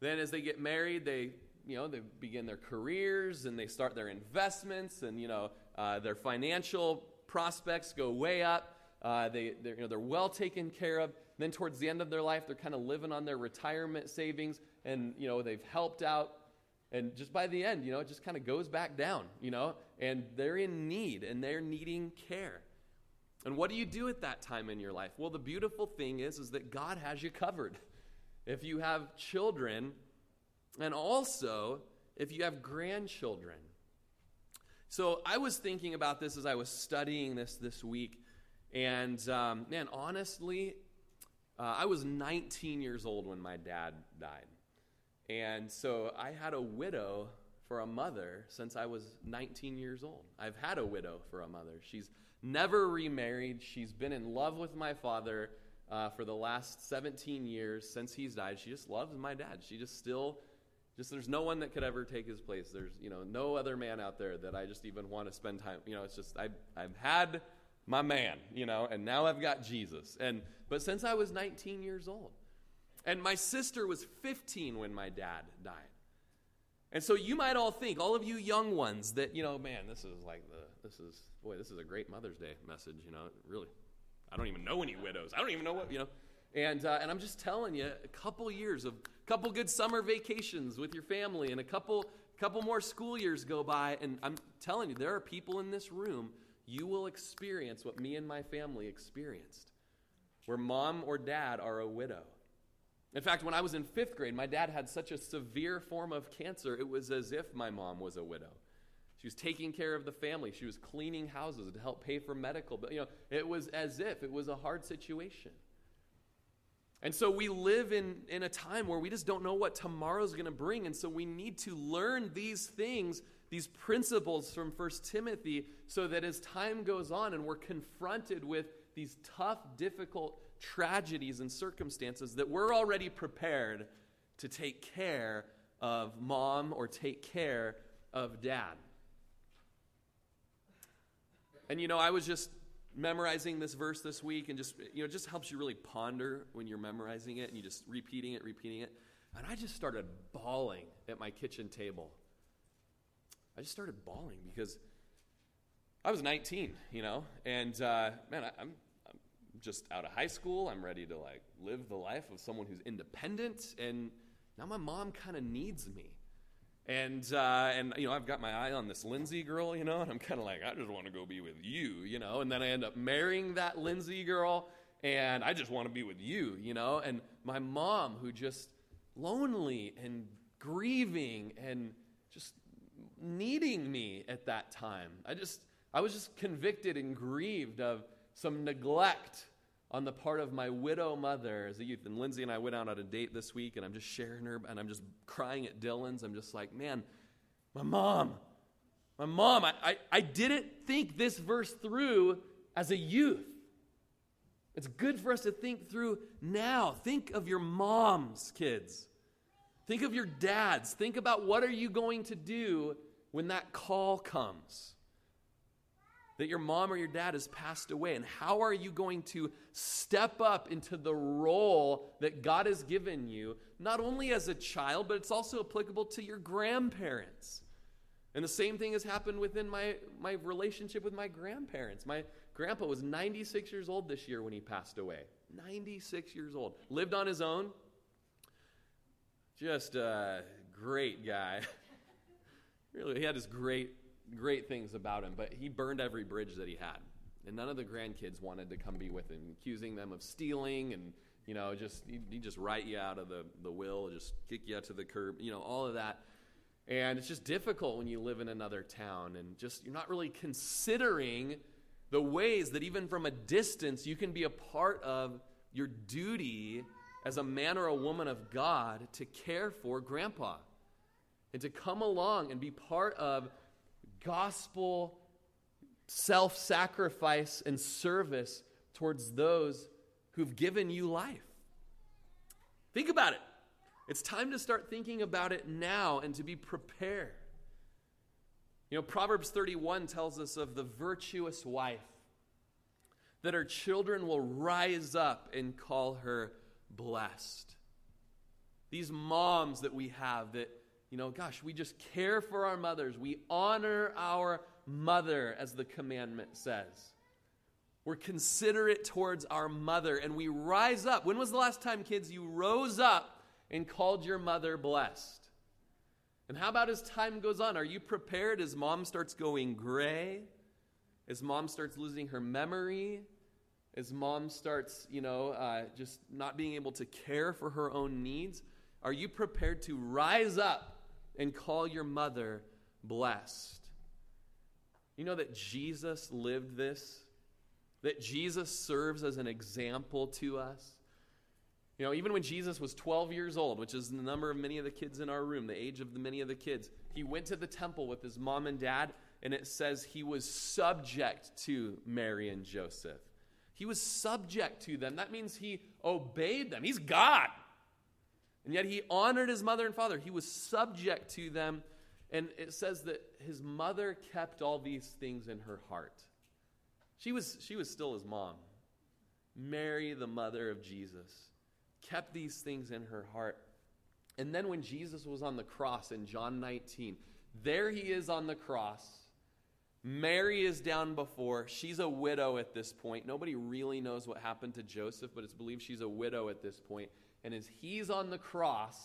[0.00, 1.30] Then as they get married, they,
[1.66, 5.98] you know, they begin their careers and they start their investments and, you know, uh,
[5.98, 8.74] their financial prospects go way up.
[9.02, 11.12] Uh, they, they're, you know, they're well taken care of.
[11.38, 14.60] Then towards the end of their life, they're kind of living on their retirement savings,
[14.84, 16.32] and you know they've helped out.
[16.90, 19.50] And just by the end, you know, it just kind of goes back down, you
[19.50, 22.60] know, and they're in need and they're needing care.
[23.44, 25.10] And what do you do at that time in your life?
[25.18, 27.78] Well, the beautiful thing is, is that God has you covered.
[28.46, 29.92] If you have children,
[30.80, 31.80] and also
[32.16, 33.58] if you have grandchildren,
[34.90, 38.18] So I was thinking about this as I was studying this this week.
[38.72, 40.76] And um, man, honestly,
[41.58, 44.46] uh, I was 19 years old when my dad died.
[45.28, 47.28] And so I had a widow
[47.66, 50.24] for a mother since I was 19 years old.
[50.38, 51.72] I've had a widow for a mother.
[51.82, 52.10] She's
[52.42, 53.62] never remarried.
[53.62, 55.50] She's been in love with my father
[55.90, 58.58] uh, for the last 17 years since he's died.
[58.58, 59.58] She just loves my dad.
[59.66, 60.38] She just still,
[60.96, 62.70] just there's no one that could ever take his place.
[62.72, 65.62] There's, you know, no other man out there that I just even want to spend
[65.62, 65.80] time.
[65.84, 67.42] You know, it's just, I, I've had
[67.86, 70.16] my man, you know, and now I've got Jesus.
[70.20, 72.30] And, but since I was 19 years old,
[73.08, 75.72] and my sister was 15 when my dad died.
[76.92, 79.86] And so you might all think, all of you young ones, that, you know, man,
[79.88, 83.10] this is like the, this is, boy, this is a great Mother's Day message, you
[83.10, 83.68] know, really.
[84.30, 85.32] I don't even know any widows.
[85.34, 86.08] I don't even know what, you know.
[86.54, 90.02] And, uh, and I'm just telling you, a couple years of, a couple good summer
[90.02, 92.04] vacations with your family, and a couple,
[92.38, 95.90] couple more school years go by, and I'm telling you, there are people in this
[95.90, 96.28] room,
[96.66, 99.72] you will experience what me and my family experienced,
[100.44, 102.24] where mom or dad are a widow
[103.14, 106.12] in fact, when I was in fifth grade, my dad had such a severe form
[106.12, 108.52] of cancer, it was as if my mom was a widow.
[109.16, 110.52] She was taking care of the family.
[110.52, 112.76] She was cleaning houses to help pay for medical.
[112.76, 115.50] But, you know, it was as if it was a hard situation.
[117.02, 120.32] And so we live in, in a time where we just don't know what tomorrow's
[120.32, 120.86] going to bring.
[120.86, 126.24] And so we need to learn these things, these principles from First Timothy, so that
[126.24, 132.48] as time goes on and we're confronted with these tough, difficult tragedies and circumstances that
[132.48, 133.86] we're already prepared
[134.38, 135.44] to take care
[135.80, 137.76] of mom or take care
[138.12, 138.76] of dad.
[141.70, 142.50] And you know, I was just
[142.96, 146.46] memorizing this verse this week and just you know, it just helps you really ponder
[146.52, 148.92] when you're memorizing it and you just repeating it, repeating it.
[149.36, 152.10] And I just started bawling at my kitchen table.
[153.58, 154.78] I just started bawling because
[156.04, 158.70] I was 19, you know, and uh, man, I, I'm
[159.60, 160.68] just out of high school.
[160.68, 163.74] I'm ready to like live the life of someone who's independent.
[163.76, 164.10] And
[164.56, 166.12] now my mom kind of needs me.
[166.86, 170.02] And, uh, and, you know, I've got my eye on this Lindsay girl, you know,
[170.02, 172.40] and I'm kind of like, I just want to go be with you, you know.
[172.40, 174.68] And then I end up marrying that Lindsay girl,
[175.02, 177.02] and I just want to be with you, you know.
[177.04, 178.68] And my mom, who just
[179.16, 180.28] lonely and
[180.60, 181.90] grieving and
[182.30, 182.54] just
[183.22, 185.10] needing me at that time.
[185.26, 185.60] I just,
[185.92, 188.04] I was just convicted and grieved of
[188.34, 189.46] some neglect
[189.90, 192.04] on the part of my widow mother as a youth.
[192.04, 194.44] And Lindsay and I went out on a date this week, and I'm just sharing
[194.44, 196.22] her, and I'm just crying at Dylan's.
[196.22, 197.02] I'm just like, man,
[197.74, 198.34] my mom,
[199.18, 202.38] my mom, I, I, I didn't think this verse through
[202.76, 203.46] as a youth.
[204.74, 206.94] It's good for us to think through now.
[207.02, 209.08] Think of your moms, kids.
[209.88, 210.92] Think of your dads.
[210.92, 212.94] Think about what are you going to do
[213.32, 214.94] when that call comes
[216.38, 218.14] that your mom or your dad has passed away?
[218.14, 223.28] And how are you going to step up into the role that God has given
[223.28, 227.62] you, not only as a child, but it's also applicable to your grandparents?
[228.34, 232.06] And the same thing has happened within my, my relationship with my grandparents.
[232.06, 235.22] My grandpa was 96 years old this year when he passed away.
[235.54, 236.74] 96 years old.
[236.88, 237.70] Lived on his own.
[239.58, 241.62] Just a great guy.
[242.98, 243.90] really, he had his great
[244.36, 246.98] great things about him, but he burned every bridge that he had.
[247.46, 250.92] And none of the grandkids wanted to come be with him, accusing them of stealing
[250.92, 251.12] and,
[251.46, 254.62] you know, just, he, he just write you out of the, the will, just kick
[254.66, 256.18] you out to the curb, you know, all of that.
[256.88, 260.28] And it's just difficult when you live in another town and just, you're not really
[260.28, 261.56] considering
[262.10, 265.40] the ways that even from a distance you can be a part of
[265.72, 266.84] your duty
[267.24, 270.56] as a man or a woman of God to care for grandpa
[271.52, 273.48] and to come along and be part of
[274.24, 275.18] gospel
[276.06, 278.62] self sacrifice and service
[278.94, 279.88] towards those
[280.32, 281.42] who've given you life.
[282.94, 283.40] Think about it.
[284.08, 287.34] It's time to start thinking about it now and to be prepared.
[288.90, 292.00] You know, Proverbs 31 tells us of the virtuous wife,
[293.42, 296.52] that her children will rise up and call her
[296.90, 297.76] blessed.
[298.90, 300.70] These moms that we have that
[301.10, 303.16] you know, gosh, we just care for our mothers.
[303.16, 307.14] We honor our mother, as the commandment says.
[308.04, 311.24] We're considerate towards our mother, and we rise up.
[311.24, 315.48] When was the last time, kids, you rose up and called your mother blessed?
[316.48, 317.76] And how about as time goes on?
[317.76, 320.40] Are you prepared as mom starts going gray?
[321.28, 323.20] As mom starts losing her memory?
[323.94, 328.22] As mom starts, you know, uh, just not being able to care for her own
[328.22, 328.62] needs?
[329.02, 330.97] Are you prepared to rise up
[331.38, 332.62] and call your mother
[333.04, 333.88] blessed.
[335.16, 337.24] You know that Jesus lived this?
[338.02, 340.96] That Jesus serves as an example to us?
[341.98, 344.78] You know, even when Jesus was 12 years old, which is the number of many
[344.78, 347.24] of the kids in our room, the age of the many of the kids, he
[347.24, 351.50] went to the temple with his mom and dad, and it says he was subject
[351.64, 353.20] to Mary and Joseph.
[353.74, 355.16] He was subject to them.
[355.16, 356.84] That means he obeyed them.
[356.84, 357.48] He's God.
[358.68, 360.18] And yet he honored his mother and father.
[360.18, 361.82] He was subject to them.
[362.30, 366.22] And it says that his mother kept all these things in her heart.
[367.16, 368.56] She was, she was still his mom.
[369.56, 371.32] Mary, the mother of Jesus,
[372.02, 373.56] kept these things in her heart.
[374.36, 377.16] And then when Jesus was on the cross in John 19,
[377.62, 379.02] there he is on the cross.
[380.04, 381.66] Mary is down before.
[381.68, 383.24] She's a widow at this point.
[383.24, 386.78] Nobody really knows what happened to Joseph, but it's believed she's a widow at this
[386.78, 387.08] point.
[387.44, 388.96] And as he's on the cross,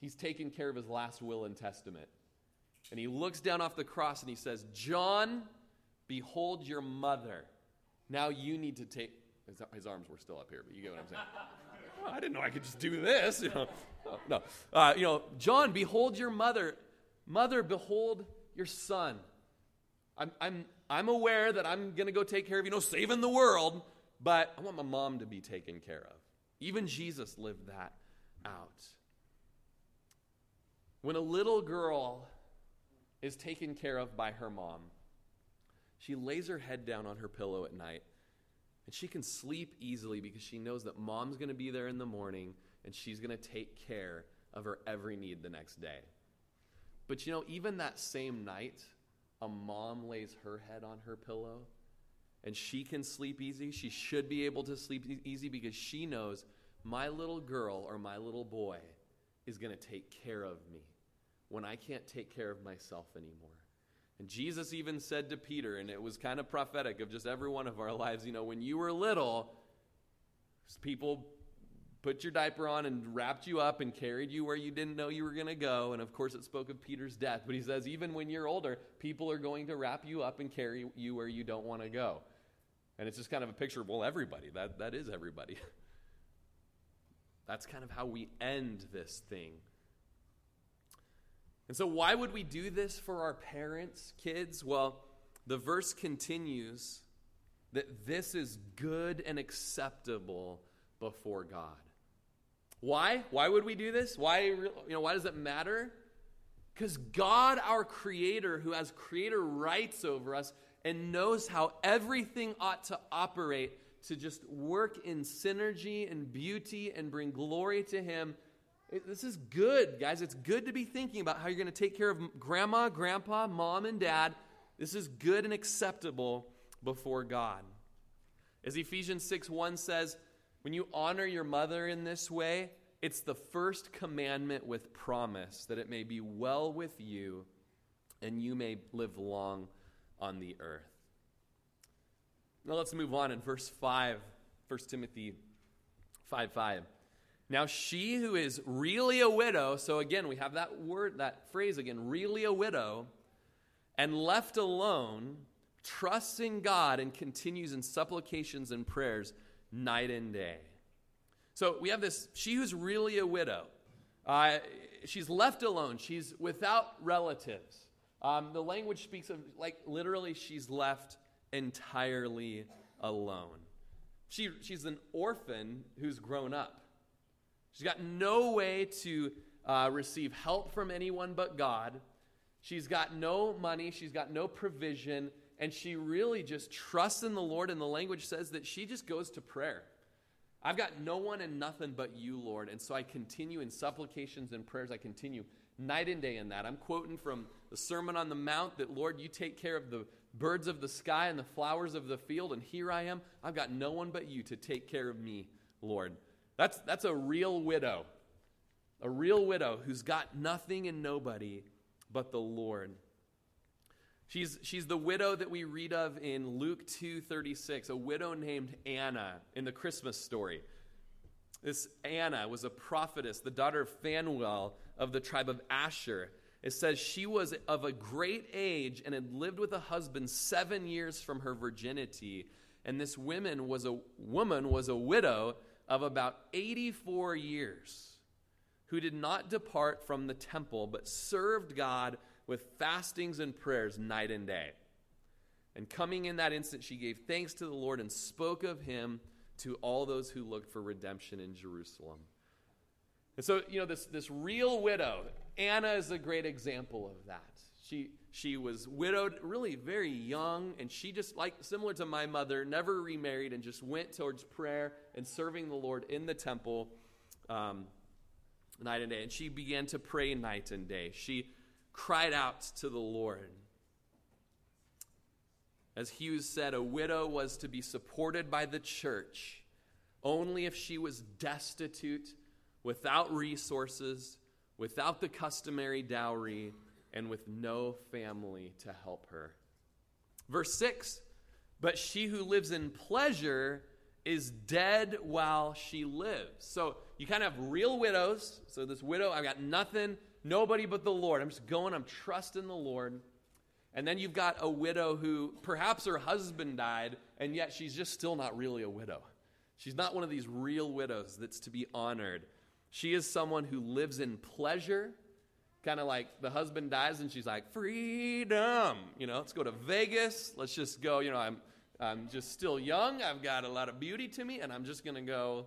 [0.00, 2.08] he's taking care of his last will and testament.
[2.90, 5.42] And he looks down off the cross and he says, John,
[6.08, 7.44] behold your mother.
[8.08, 9.12] Now you need to take.
[9.46, 11.22] His, his arms were still up here, but you get what I'm saying.
[12.02, 13.42] well, I didn't know I could just do this.
[13.42, 13.66] You know,
[14.28, 16.76] no, uh, you know, John, behold your mother.
[17.26, 19.18] Mother, behold your son.
[20.16, 23.20] I'm, I'm, I'm aware that I'm going to go take care of, you know, saving
[23.20, 23.82] the world,
[24.22, 26.19] but I want my mom to be taken care of.
[26.60, 27.92] Even Jesus lived that
[28.44, 28.84] out.
[31.02, 32.28] When a little girl
[33.22, 34.82] is taken care of by her mom,
[35.98, 38.02] she lays her head down on her pillow at night
[38.86, 41.98] and she can sleep easily because she knows that mom's going to be there in
[41.98, 46.00] the morning and she's going to take care of her every need the next day.
[47.06, 48.82] But you know, even that same night,
[49.42, 51.60] a mom lays her head on her pillow
[52.44, 56.44] and she can sleep easy, she should be able to sleep easy because she knows
[56.84, 58.78] my little girl or my little boy
[59.46, 60.80] is going to take care of me
[61.48, 63.50] when I can't take care of myself anymore.
[64.18, 67.48] And Jesus even said to Peter, and it was kind of prophetic of just every
[67.48, 69.52] one of our lives, you know, when you were little,
[70.80, 71.26] people
[72.02, 75.08] put your diaper on and wrapped you up and carried you where you didn't know
[75.08, 75.92] you were going to go.
[75.92, 77.42] And of course, it spoke of Peter's death.
[77.46, 80.50] But he says, even when you're older, people are going to wrap you up and
[80.50, 82.20] carry you where you don't want to go.
[83.00, 84.50] And it's just kind of a picture of, well, everybody.
[84.52, 85.56] That, that is everybody.
[87.48, 89.52] That's kind of how we end this thing.
[91.66, 94.62] And so, why would we do this for our parents, kids?
[94.62, 95.00] Well,
[95.46, 97.00] the verse continues
[97.72, 100.60] that this is good and acceptable
[100.98, 101.78] before God.
[102.80, 103.22] Why?
[103.30, 104.18] Why would we do this?
[104.18, 105.90] Why, you know, why does it matter?
[106.74, 110.52] Because God, our Creator, who has creator rights over us
[110.84, 113.72] and knows how everything ought to operate
[114.08, 118.34] to just work in synergy and beauty and bring glory to Him.
[118.90, 120.22] It, this is good, guys.
[120.22, 123.46] It's good to be thinking about how you're going to take care of grandma, grandpa,
[123.46, 124.34] mom, and dad.
[124.78, 126.46] This is good and acceptable
[126.82, 127.60] before God.
[128.64, 130.16] As Ephesians 6 1 says,
[130.62, 132.70] when you honor your mother in this way,
[133.02, 137.46] it's the first commandment with promise that it may be well with you
[138.20, 139.68] and you may live long
[140.20, 140.82] on the earth.
[142.64, 144.18] Now let's move on in verse 5,
[144.68, 145.34] 1 Timothy
[146.28, 146.82] 5 5.
[147.48, 151.78] Now she who is really a widow, so again, we have that word, that phrase
[151.78, 153.06] again, really a widow,
[153.98, 155.36] and left alone,
[155.82, 159.32] trusts in God and continues in supplications and prayers
[159.72, 160.58] night and day.
[161.54, 163.64] So we have this, she who's really a widow.
[164.26, 164.58] Uh,
[165.04, 165.98] she's left alone.
[165.98, 167.76] She's without relatives.
[168.22, 171.16] Um, the language speaks of, like, literally, she's left
[171.52, 172.64] entirely
[173.00, 173.58] alone.
[174.28, 176.82] She, she's an orphan who's grown up.
[177.72, 179.32] She's got no way to
[179.66, 182.00] uh, receive help from anyone but God.
[182.60, 183.90] She's got no money.
[183.90, 185.30] She's got no provision
[185.60, 187.70] and she really just trusts in the Lord.
[187.70, 189.82] And the language says that she just goes to prayer.
[190.62, 192.68] I've got no one and nothing but you, Lord.
[192.68, 194.90] And so I continue in supplications and prayers.
[194.90, 195.44] I continue
[195.78, 196.66] night and day in that.
[196.66, 200.06] I'm quoting from the Sermon on the Mount that, Lord, you take care of the
[200.34, 202.52] birds of the sky and the flowers of the field.
[202.52, 203.22] And here I am.
[203.42, 205.48] I've got no one but you to take care of me,
[205.82, 206.16] Lord.
[206.56, 208.04] That's, that's a real widow.
[209.02, 211.62] A real widow who's got nothing and nobody
[212.12, 212.94] but the Lord.
[214.28, 219.40] She's, she's the widow that we read of in Luke 2:36, a widow named Anna
[219.54, 220.60] in the Christmas story.
[221.64, 226.30] This Anna was a prophetess, the daughter of Phanuel of the tribe of Asher.
[226.62, 230.86] It says she was of a great age and had lived with a husband 7
[230.86, 232.46] years from her virginity.
[232.84, 235.56] And this woman was a woman was a widow
[235.88, 238.18] of about 84 years
[238.86, 244.30] who did not depart from the temple but served God with fastings and prayers night
[244.30, 244.72] and day.
[245.76, 249.20] And coming in that instant, she gave thanks to the Lord and spoke of him
[249.58, 252.18] to all those who looked for redemption in Jerusalem.
[253.40, 255.22] And so, you know, this, this real widow,
[255.56, 257.40] Anna is a great example of that.
[257.82, 262.66] She, she was widowed, really very young, and she just, like similar to my mother,
[262.66, 266.88] never remarried and just went towards prayer and serving the Lord in the temple
[267.48, 267.86] um,
[268.78, 269.22] night and day.
[269.22, 271.10] And she began to pray night and day.
[271.14, 271.46] She
[271.94, 273.52] cried out to the Lord.
[275.96, 279.62] As Hughes said, a widow was to be supported by the church
[280.22, 282.34] only if she was destitute,
[282.82, 284.38] without resources,
[284.78, 286.72] without the customary dowry,
[287.12, 289.54] and with no family to help her.
[290.48, 291.20] Verse 6
[291.80, 293.82] But she who lives in pleasure
[294.24, 296.50] is dead while she lives.
[296.58, 298.60] So you kind of have real widows.
[298.66, 301.42] So this widow, I've got nothing, nobody but the Lord.
[301.42, 303.20] I'm just going, I'm trusting the Lord.
[303.94, 308.12] And then you've got a widow who perhaps her husband died, and yet she's just
[308.12, 309.22] still not really a widow.
[309.78, 312.42] She's not one of these real widows that's to be honored.
[312.90, 315.10] She is someone who lives in pleasure,
[315.84, 318.98] kind of like the husband dies and she's like, freedom.
[319.16, 320.52] You know, let's go to Vegas.
[320.56, 321.20] Let's just go.
[321.20, 321.58] You know, I'm,
[322.00, 323.22] I'm just still young.
[323.22, 325.66] I've got a lot of beauty to me, and I'm just going to go,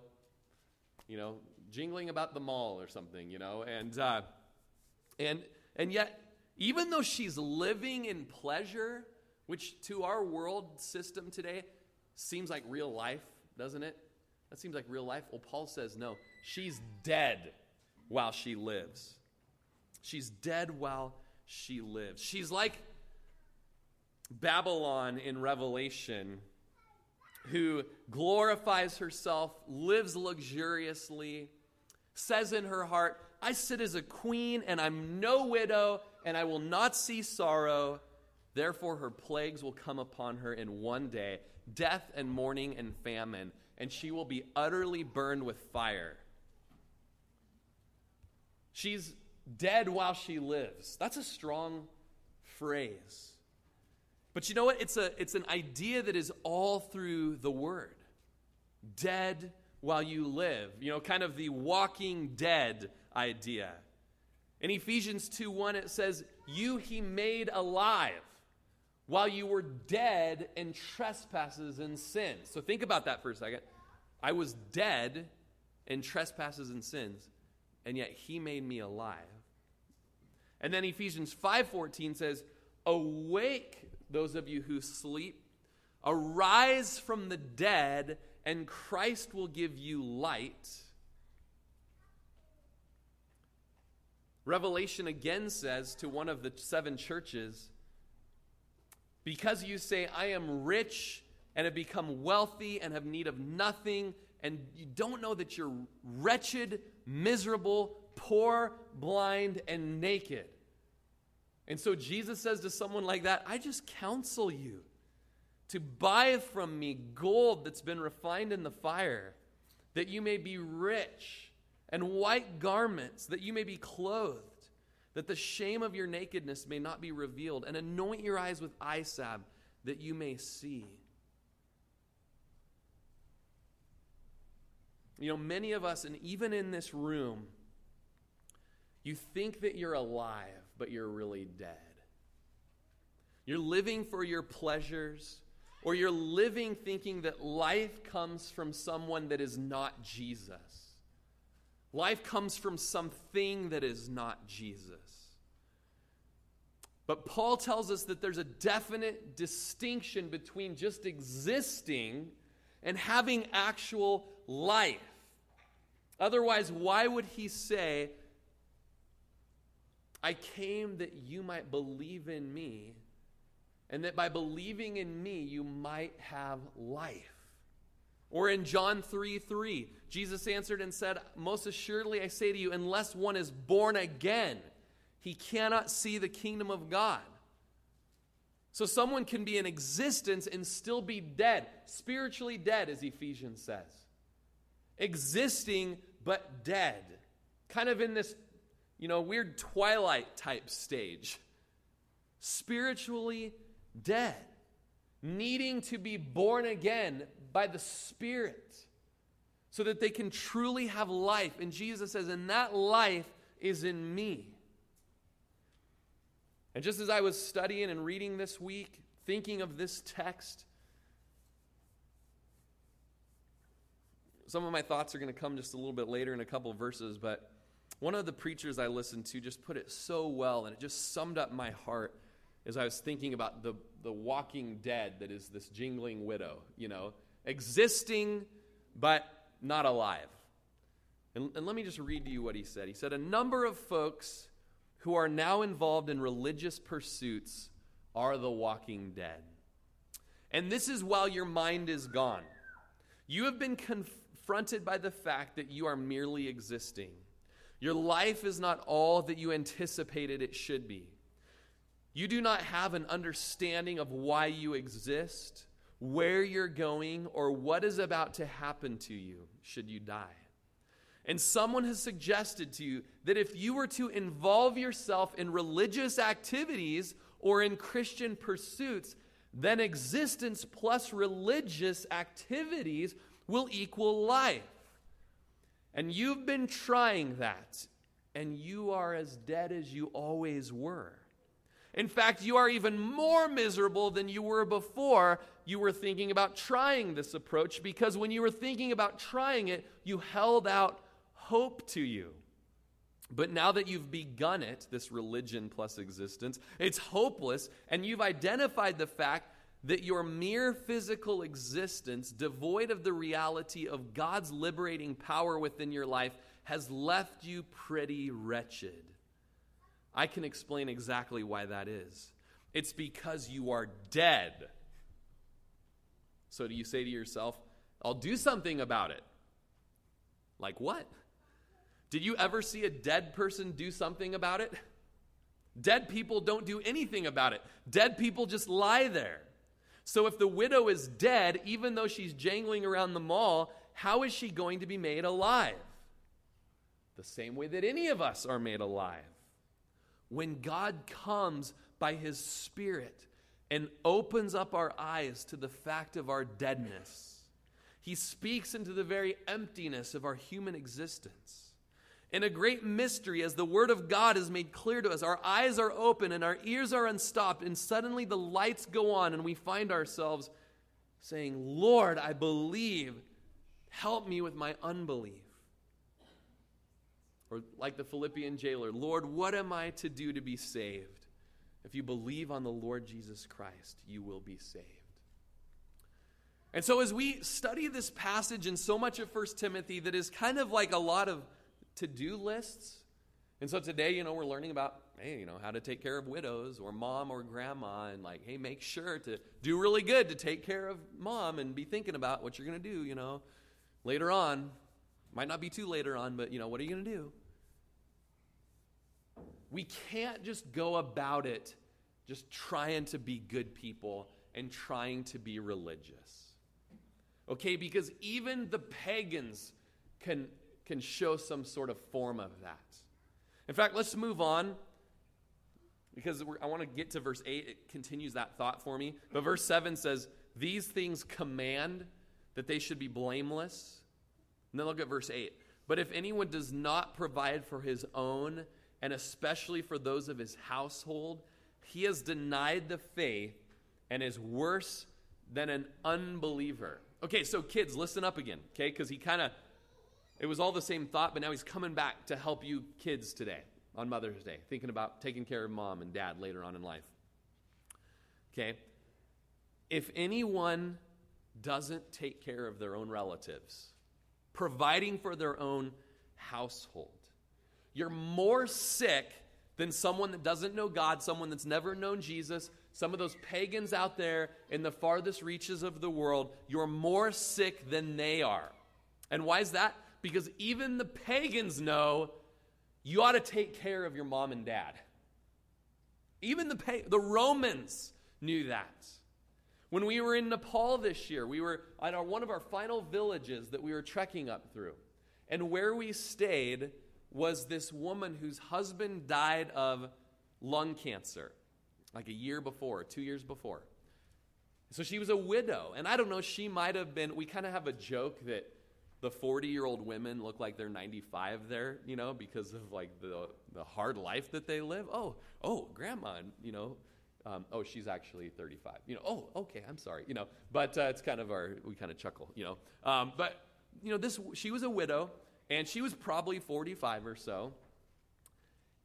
[1.06, 1.36] you know,
[1.70, 3.62] jingling about the mall or something, you know.
[3.62, 4.22] And, uh,
[5.18, 5.42] and,
[5.76, 6.20] and yet,
[6.58, 9.04] even though she's living in pleasure,
[9.46, 11.62] which to our world system today
[12.16, 13.24] seems like real life,
[13.58, 13.96] doesn't it?
[14.50, 15.24] That seems like real life.
[15.32, 16.16] Well, Paul says no.
[16.46, 17.52] She's dead
[18.08, 19.14] while she lives.
[20.02, 21.14] She's dead while
[21.46, 22.20] she lives.
[22.20, 22.74] She's like
[24.30, 26.40] Babylon in Revelation,
[27.46, 31.48] who glorifies herself, lives luxuriously,
[32.12, 36.44] says in her heart, I sit as a queen and I'm no widow and I
[36.44, 38.00] will not see sorrow.
[38.52, 41.40] Therefore, her plagues will come upon her in one day
[41.72, 46.18] death and mourning and famine, and she will be utterly burned with fire.
[48.74, 49.14] She's
[49.56, 50.96] dead while she lives.
[50.98, 51.86] That's a strong
[52.58, 53.30] phrase.
[54.34, 54.82] But you know what?
[54.82, 57.94] It's, a, it's an idea that is all through the word.
[58.96, 60.70] Dead while you live.
[60.80, 63.70] You know, kind of the walking dead idea.
[64.60, 68.22] In Ephesians 2 1, it says, You he made alive
[69.06, 72.50] while you were dead in trespasses and sins.
[72.50, 73.60] So think about that for a second.
[74.20, 75.28] I was dead
[75.86, 77.28] in trespasses and sins,
[77.84, 79.18] and yet he made me alive.
[80.60, 82.44] And then Ephesians 5:14 says,
[82.86, 85.42] "Awake those of you who sleep,
[86.04, 90.84] arise from the dead, and Christ will give you light."
[94.44, 97.70] Revelation again says to one of the seven churches,
[99.22, 101.24] Because you say, I am rich
[101.56, 105.72] and have become wealthy and have need of nothing, and you don't know that you're
[106.02, 110.46] wretched, miserable, poor, blind, and naked.
[111.66, 114.80] And so Jesus says to someone like that, I just counsel you
[115.68, 119.34] to buy from me gold that's been refined in the fire,
[119.94, 121.52] that you may be rich
[121.88, 124.42] and white garments, that you may be clothed,
[125.14, 128.72] that the shame of your nakedness may not be revealed, and anoint your eyes with
[128.80, 129.40] eye salve,
[129.84, 130.86] that you may see.
[135.18, 137.46] You know, many of us, and even in this room,
[139.04, 140.48] you think that you're alive,
[140.78, 141.76] but you're really dead.
[143.46, 145.40] You're living for your pleasures,
[145.82, 150.94] or you're living thinking that life comes from someone that is not Jesus.
[151.92, 154.96] Life comes from something that is not Jesus.
[157.06, 162.30] But Paul tells us that there's a definite distinction between just existing
[162.82, 164.98] and having actual life.
[166.20, 168.10] Otherwise, why would he say,
[170.22, 172.94] I came that you might believe in me,
[173.90, 177.34] and that by believing in me, you might have life?
[178.30, 182.72] Or in John 3 3, Jesus answered and said, Most assuredly I say to you,
[182.72, 184.58] unless one is born again,
[185.20, 187.20] he cannot see the kingdom of God.
[188.72, 194.03] So someone can be in existence and still be dead, spiritually dead, as Ephesians says.
[194.98, 197.04] Existing but dead.
[197.68, 198.34] Kind of in this,
[198.98, 201.40] you know, weird twilight type stage.
[202.40, 203.52] Spiritually
[204.02, 204.36] dead.
[205.22, 208.76] Needing to be born again by the Spirit
[209.70, 211.52] so that they can truly have life.
[211.60, 213.26] And Jesus says, and that life
[213.60, 214.54] is in me.
[216.74, 220.64] And just as I was studying and reading this week thinking of this text,
[224.54, 226.44] some of my thoughts are going to come just a little bit later in a
[226.44, 227.50] couple verses, but
[227.98, 231.12] one of the preachers I listened to just put it so well, and it just
[231.12, 232.14] summed up my heart
[232.64, 233.74] as I was thinking about the,
[234.04, 238.44] the walking dead that is this jingling widow, you know, existing
[238.94, 239.24] but
[239.60, 240.28] not alive.
[241.34, 242.86] And, and let me just read to you what he said.
[242.86, 244.46] He said, A number of folks
[244.98, 247.70] who are now involved in religious pursuits
[248.14, 249.42] are the walking dead.
[250.52, 252.44] And this is while your mind is gone.
[253.26, 253.74] You have been
[254.44, 257.08] confronted by the fact that you are merely existing.
[257.80, 261.08] Your life is not all that you anticipated it should be.
[262.12, 265.64] You do not have an understanding of why you exist,
[265.98, 270.36] where you're going, or what is about to happen to you should you die.
[271.24, 276.18] And someone has suggested to you that if you were to involve yourself in religious
[276.18, 279.16] activities or in Christian pursuits,
[279.54, 283.14] then existence plus religious activities
[283.46, 284.62] will equal life.
[285.94, 287.86] And you've been trying that,
[288.34, 291.12] and you are as dead as you always were.
[291.94, 296.56] In fact, you are even more miserable than you were before you were thinking about
[296.56, 301.00] trying this approach because when you were thinking about trying it, you held out
[301.34, 302.30] hope to you.
[303.30, 308.98] But now that you've begun it, this religion plus existence, it's hopeless, and you've identified
[308.98, 309.53] the fact
[309.84, 316.06] that your mere physical existence, devoid of the reality of God's liberating power within your
[316.06, 316.32] life,
[316.64, 319.04] has left you pretty wretched.
[320.14, 322.32] I can explain exactly why that is.
[322.72, 324.68] It's because you are dead.
[326.48, 327.56] So, do you say to yourself,
[328.02, 329.22] I'll do something about it?
[330.58, 331.06] Like what?
[332.10, 334.72] Did you ever see a dead person do something about it?
[335.80, 337.60] Dead people don't do anything about it.
[337.90, 339.40] Dead people just lie there.
[340.04, 344.32] So if the widow is dead, even though she's jangling around the mall, how is
[344.32, 345.76] she going to be made alive?
[347.16, 349.24] The same way that any of us are made alive.
[350.28, 353.26] When God comes by his Spirit
[353.70, 357.42] and opens up our eyes to the fact of our deadness,
[358.02, 361.73] he speaks into the very emptiness of our human existence
[362.32, 365.22] in a great mystery as the Word of God is made clear to us.
[365.22, 369.34] Our eyes are open and our ears are unstopped, and suddenly the lights go on,
[369.34, 370.50] and we find ourselves
[371.20, 373.14] saying, Lord, I believe.
[373.90, 375.44] Help me with my unbelief.
[377.48, 381.26] Or like the Philippian jailer, Lord, what am I to do to be saved?
[381.84, 384.84] If you believe on the Lord Jesus Christ, you will be saved.
[386.72, 390.28] And so, as we study this passage and so much of 1 Timothy that is
[390.28, 391.42] kind of like a lot of
[391.96, 392.96] to do lists.
[393.60, 396.18] And so today, you know, we're learning about, hey, you know, how to take care
[396.18, 400.28] of widows or mom or grandma, and like, hey, make sure to do really good
[400.28, 403.14] to take care of mom and be thinking about what you're going to do, you
[403.14, 403.40] know,
[404.02, 404.70] later on.
[405.32, 407.32] Might not be too later on, but, you know, what are you going to do?
[409.70, 411.74] We can't just go about it
[412.26, 416.52] just trying to be good people and trying to be religious.
[417.48, 419.72] Okay, because even the pagans
[420.20, 420.46] can
[420.86, 422.78] can show some sort of form of that.
[423.68, 424.74] In fact, let's move on
[426.14, 427.66] because I want to get to verse 8.
[427.68, 429.14] It continues that thought for me.
[429.32, 432.04] But verse 7 says, These things command
[432.54, 434.00] that they should be blameless.
[434.72, 435.52] And then look at verse 8.
[435.86, 438.64] But if anyone does not provide for his own,
[439.02, 441.42] and especially for those of his household,
[441.84, 443.56] he has denied the faith
[444.10, 445.06] and is worse
[445.52, 447.00] than an unbeliever.
[447.22, 448.90] Okay, so kids, listen up again, okay?
[448.90, 449.50] Because he kind of
[450.40, 453.32] it was all the same thought, but now he's coming back to help you kids
[453.32, 453.60] today
[453.96, 457.04] on Mother's Day, thinking about taking care of mom and dad later on in life.
[458.52, 458.76] Okay?
[459.90, 460.98] If anyone
[461.62, 463.92] doesn't take care of their own relatives,
[464.52, 465.92] providing for their own
[466.36, 467.10] household,
[467.92, 469.26] you're more sick
[469.76, 473.92] than someone that doesn't know God, someone that's never known Jesus, some of those pagans
[473.92, 476.52] out there in the farthest reaches of the world.
[476.68, 478.70] You're more sick than they are.
[479.30, 479.96] And why is that?
[480.24, 482.30] Because even the pagans know
[483.02, 484.94] you ought to take care of your mom and dad.
[486.40, 489.04] Even the, the Romans knew that.
[489.90, 493.02] When we were in Nepal this year, we were at our, one of our final
[493.02, 494.94] villages that we were trekking up through.
[495.50, 496.92] And where we stayed
[497.30, 500.08] was this woman whose husband died of
[500.62, 501.52] lung cancer
[502.14, 503.82] like a year before, two years before.
[504.90, 505.92] So she was a widow.
[505.94, 508.73] And I don't know, she might have been, we kind of have a joke that
[509.24, 513.08] the 40 year old women look like they're 95 there, you know, because of like
[513.22, 515.06] the, the hard life that they live.
[515.10, 516.98] Oh, oh, grandma, you know,
[517.46, 518.92] Um, oh, she's actually 35.
[519.06, 520.24] You know, oh, okay, I'm sorry.
[520.26, 522.76] You know, but uh, it's kind of our, we kind of chuckle, you know.
[523.02, 523.62] Um, but,
[524.02, 525.30] you know, this, she was a widow,
[525.70, 527.72] and she was probably 45 or so.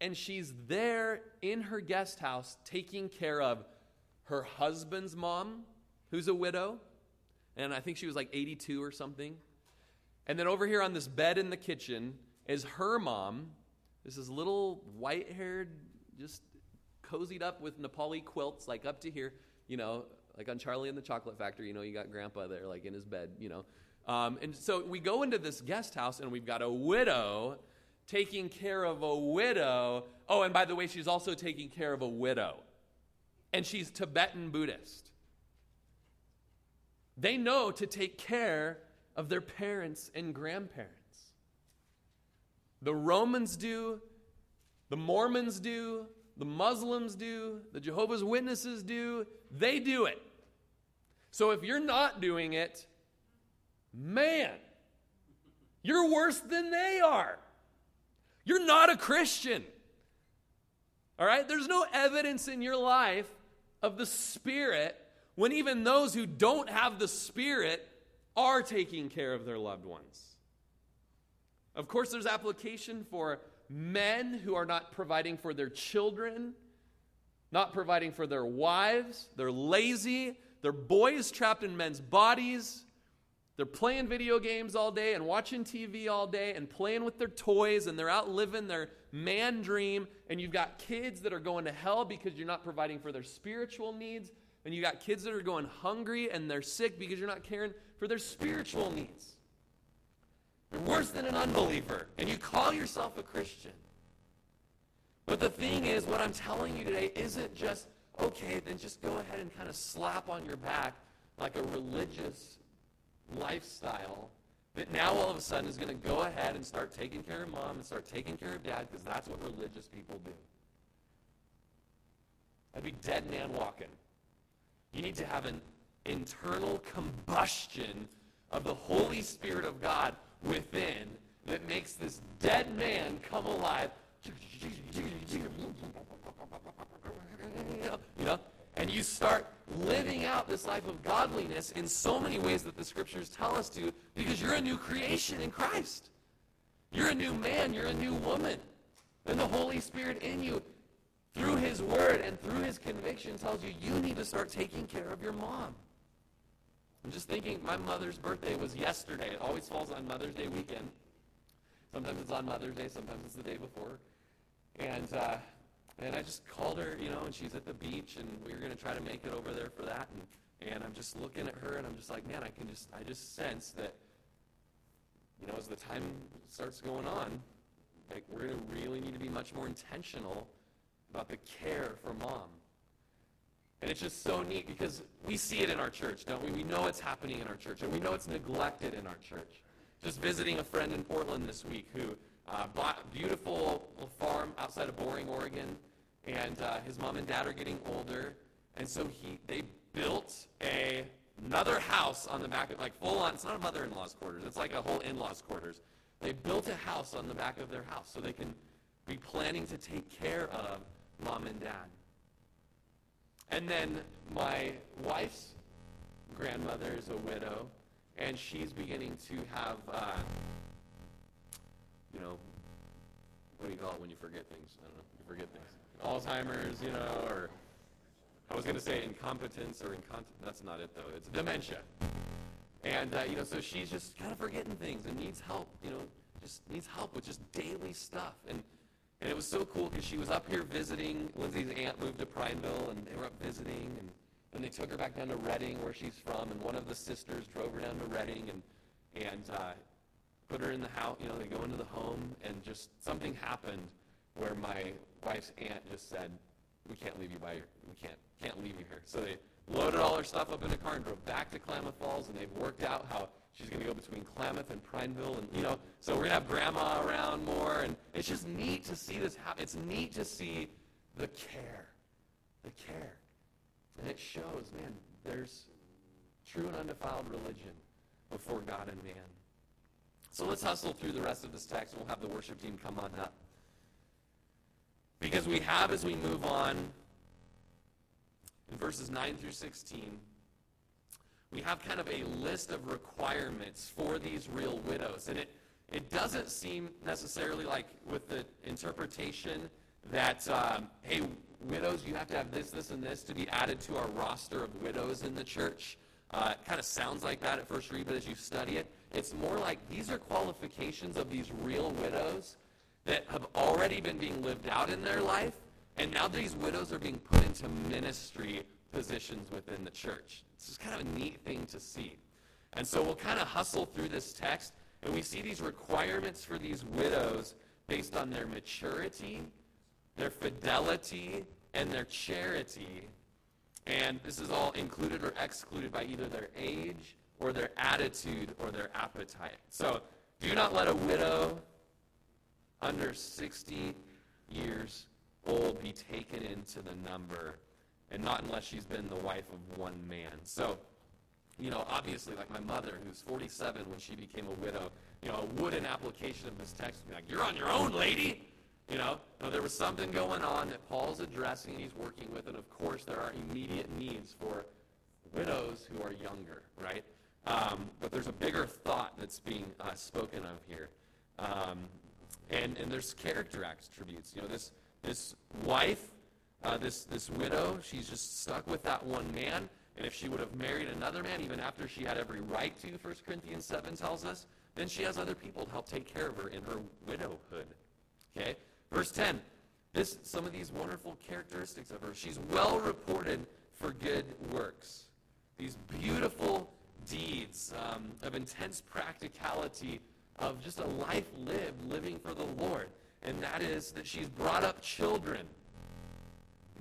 [0.01, 3.65] And she's there in her guest house taking care of
[4.25, 5.61] her husband's mom,
[6.11, 6.77] who's a widow.
[7.55, 9.35] And I think she was like 82 or something.
[10.29, 12.13] And then over here on this bed in the kitchen
[12.47, 13.47] is her mom.
[14.05, 15.71] This is little white haired,
[16.19, 16.43] just
[17.03, 19.33] cozied up with Nepali quilts, like up to here,
[19.67, 20.05] you know,
[20.37, 22.93] like on Charlie and the Chocolate Factory, you know, you got grandpa there, like in
[22.93, 23.65] his bed, you know.
[24.07, 27.57] Um, and so we go into this guest house and we've got a widow
[28.05, 30.03] taking care of a widow.
[30.27, 32.57] Oh, and by the way, she's also taking care of a widow.
[33.51, 35.09] And she's Tibetan Buddhist.
[37.17, 38.77] They know to take care
[39.19, 40.95] of their parents and grandparents.
[42.81, 43.99] The Romans do,
[44.87, 46.05] the Mormons do,
[46.37, 49.27] the Muslims do, the Jehovah's Witnesses do.
[49.51, 50.21] They do it.
[51.31, 52.87] So if you're not doing it,
[53.93, 54.51] man,
[55.83, 57.39] you're worse than they are.
[58.45, 59.65] You're not a Christian.
[61.19, 61.45] All right?
[61.45, 63.29] There's no evidence in your life
[63.81, 64.95] of the Spirit
[65.35, 67.85] when even those who don't have the Spirit
[68.39, 70.35] are taking care of their loved ones.
[71.75, 76.53] Of course, there's application for men who are not providing for their children,
[77.51, 82.85] not providing for their wives, they're lazy, they're boys trapped in men's bodies.
[83.57, 87.27] They're playing video games all day and watching TV all day and playing with their
[87.27, 90.07] toys and they're out living their man dream.
[90.29, 93.23] And you've got kids that are going to hell because you're not providing for their
[93.23, 94.31] spiritual needs.
[94.69, 97.73] And you got kids that are going hungry and they're sick because you're not caring
[97.97, 99.33] for their spiritual needs.
[100.71, 102.05] You're worse than an unbeliever.
[102.19, 103.71] And you call yourself a Christian.
[105.25, 107.87] But the thing is, what I'm telling you today isn't just,
[108.21, 110.93] okay, then just go ahead and kind of slap on your back
[111.39, 112.59] like a religious
[113.39, 114.29] lifestyle
[114.75, 117.41] that now all of a sudden is going to go ahead and start taking care
[117.41, 120.31] of mom and start taking care of dad because that's what religious people do.
[122.77, 123.87] I'd be dead man walking.
[124.93, 125.61] You need to have an
[126.05, 128.07] internal combustion
[128.51, 131.09] of the Holy Spirit of God within
[131.45, 133.91] that makes this dead man come alive.
[138.17, 138.39] You know,
[138.75, 142.83] and you start living out this life of godliness in so many ways that the
[142.83, 146.09] scriptures tell us to because you're a new creation in Christ.
[146.91, 148.57] You're a new man, you're a new woman.
[149.25, 150.61] And the Holy Spirit in you,
[151.35, 155.09] through His Word and through His conviction, tells you you need to start taking care
[155.09, 155.75] of your mom.
[157.03, 159.31] I'm just thinking, my mother's birthday was yesterday.
[159.31, 160.89] It always falls on Mother's Day weekend.
[161.93, 163.99] Sometimes it's on Mother's Day, sometimes it's the day before.
[164.79, 165.37] And uh,
[166.01, 168.59] and I just called her, you know, and she's at the beach, and we were
[168.59, 170.07] going to try to make it over there for that.
[170.13, 172.87] And, and I'm just looking at her, and I'm just like, man, I can just,
[172.97, 173.93] I just sense that,
[175.41, 176.03] you know, as the time
[176.49, 177.41] starts going on,
[178.11, 180.47] like we're going to really need to be much more intentional
[181.13, 182.49] about the care for mom.
[183.81, 186.51] And it's just so neat because we see it in our church, don't we?
[186.51, 189.63] We know it's happening in our church, and we know it's neglected in our church.
[190.03, 193.87] Just visiting a friend in Portland this week who uh, bought a beautiful
[194.19, 195.77] farm outside of Boring, Oregon
[196.25, 198.35] and uh, his mom and dad are getting older,
[198.77, 201.03] and so he they built a
[201.45, 203.33] another house on the back of like full on.
[203.33, 204.43] It's not a mother-in-law's quarters.
[204.45, 205.81] It's like a whole in-laws quarters.
[206.21, 208.53] They built a house on the back of their house so they can
[209.07, 210.81] be planning to take care of
[211.23, 211.89] mom and dad.
[213.51, 214.01] And then
[214.33, 214.71] my
[215.03, 215.55] wife's
[216.37, 217.67] grandmother is a widow,
[218.17, 220.17] and she's beginning to have, uh,
[222.13, 222.37] you know,
[223.57, 224.75] what do you call it when you forget things?
[224.79, 225.03] I don't know.
[225.17, 225.65] You forget things.
[226.03, 227.49] Alzheimer's, you know, or
[228.49, 230.37] I was going to say incompetence or incontinence.
[230.43, 231.11] That's not it, though.
[231.15, 231.79] It's dementia.
[232.83, 235.89] And, uh, you know, so she's just kind of forgetting things and needs help, you
[235.89, 235.99] know,
[236.41, 238.35] just needs help with just daily stuff.
[238.47, 238.63] And,
[239.21, 241.29] and it was so cool because she was up here visiting.
[241.35, 243.95] Lindsay's aunt moved to Prineville, and they were up visiting.
[243.99, 244.09] And
[244.53, 246.51] then they took her back down to Redding, where she's from.
[246.51, 248.61] And one of the sisters drove her down to Redding and,
[249.15, 249.73] and uh,
[250.47, 251.17] put her in the house.
[251.21, 253.87] You know, they go into the home, and just something happened
[254.35, 254.93] where my
[255.25, 256.31] wife's aunt just said,
[256.87, 259.35] "We can't leave you by your, we can't can't leave you here." So they
[259.67, 262.37] loaded all her stuff up in a car and drove back to Klamath Falls, and
[262.37, 265.77] they've worked out how she's going to go between Klamath and Prineville, and you know,
[265.99, 269.37] so we're gonna have Grandma around more, and it's just neat to see this.
[269.57, 270.67] it's neat to see
[271.17, 271.87] the care,
[272.63, 273.17] the care,
[273.99, 274.93] and it shows, man.
[275.23, 275.65] There's
[276.49, 277.73] true and undefiled religion
[278.29, 279.13] before God and man.
[280.31, 281.95] So let's hustle through the rest of this text.
[281.97, 283.33] We'll have the worship team come on up.
[285.19, 286.77] Because we have, as we move on,
[288.71, 290.17] in verses 9 through 16,
[291.51, 295.27] we have kind of a list of requirements for these real widows.
[295.27, 295.51] And it,
[295.91, 299.69] it doesn't seem necessarily like with the interpretation
[300.11, 301.21] that, um, hey,
[301.61, 304.63] widows, you have to have this, this, and this to be added to our roster
[304.63, 305.97] of widows in the church.
[306.31, 308.87] Uh, it kind of sounds like that at first read, but as you study it,
[309.13, 312.57] it's more like these are qualifications of these real widows
[313.05, 315.55] that have already been being lived out in their life,
[315.97, 320.43] and now these widows are being put into ministry positions within the church.
[320.55, 322.17] It's just kind of a neat thing to see.
[322.73, 324.73] And so we'll kind of hustle through this text,
[325.03, 327.55] and we see these requirements for these widows
[327.87, 329.41] based on their maturity,
[330.15, 333.07] their fidelity, and their charity.
[333.87, 338.71] And this is all included or excluded by either their age or their attitude or
[338.71, 339.57] their appetite.
[339.69, 340.01] So
[340.41, 341.59] do not let a widow
[342.81, 343.93] under 60
[344.49, 345.07] years
[345.47, 347.57] old be taken into the number,
[348.11, 350.31] and not unless she's been the wife of one man.
[350.43, 350.77] So,
[351.59, 354.91] you know, obviously, like my mother, who's 47 when she became a widow,
[355.21, 358.45] you know, a wooden application of this text be like, You're on your own, lady?
[358.89, 362.57] You know, no, there was something going on that Paul's addressing, he's working with, and
[362.57, 364.65] of course, there are immediate needs for
[365.33, 367.03] widows who are younger, right?
[367.45, 370.89] Um, but there's a bigger thought that's being uh, spoken of here.
[371.37, 371.79] Um,
[372.49, 374.33] and, and there's character attributes.
[374.35, 374.71] You know, this,
[375.03, 376.03] this wife,
[376.63, 379.69] uh, this, this widow, she's just stuck with that one man.
[379.99, 382.87] And if she would have married another man, even after she had every right to,
[382.87, 386.37] 1 Corinthians 7 tells us, then she has other people to help take care of
[386.37, 387.67] her in her widowhood.
[388.35, 388.55] Okay?
[388.93, 389.41] Verse 10.
[389.91, 392.13] This, some of these wonderful characteristics of her.
[392.13, 393.45] She's well reported
[393.77, 394.23] for good
[394.53, 395.07] works.
[395.57, 396.71] These beautiful
[397.05, 399.99] deeds um, of intense practicality
[400.37, 402.87] of just a life lived, living for the Lord.
[403.23, 405.45] And that is that she's brought up children.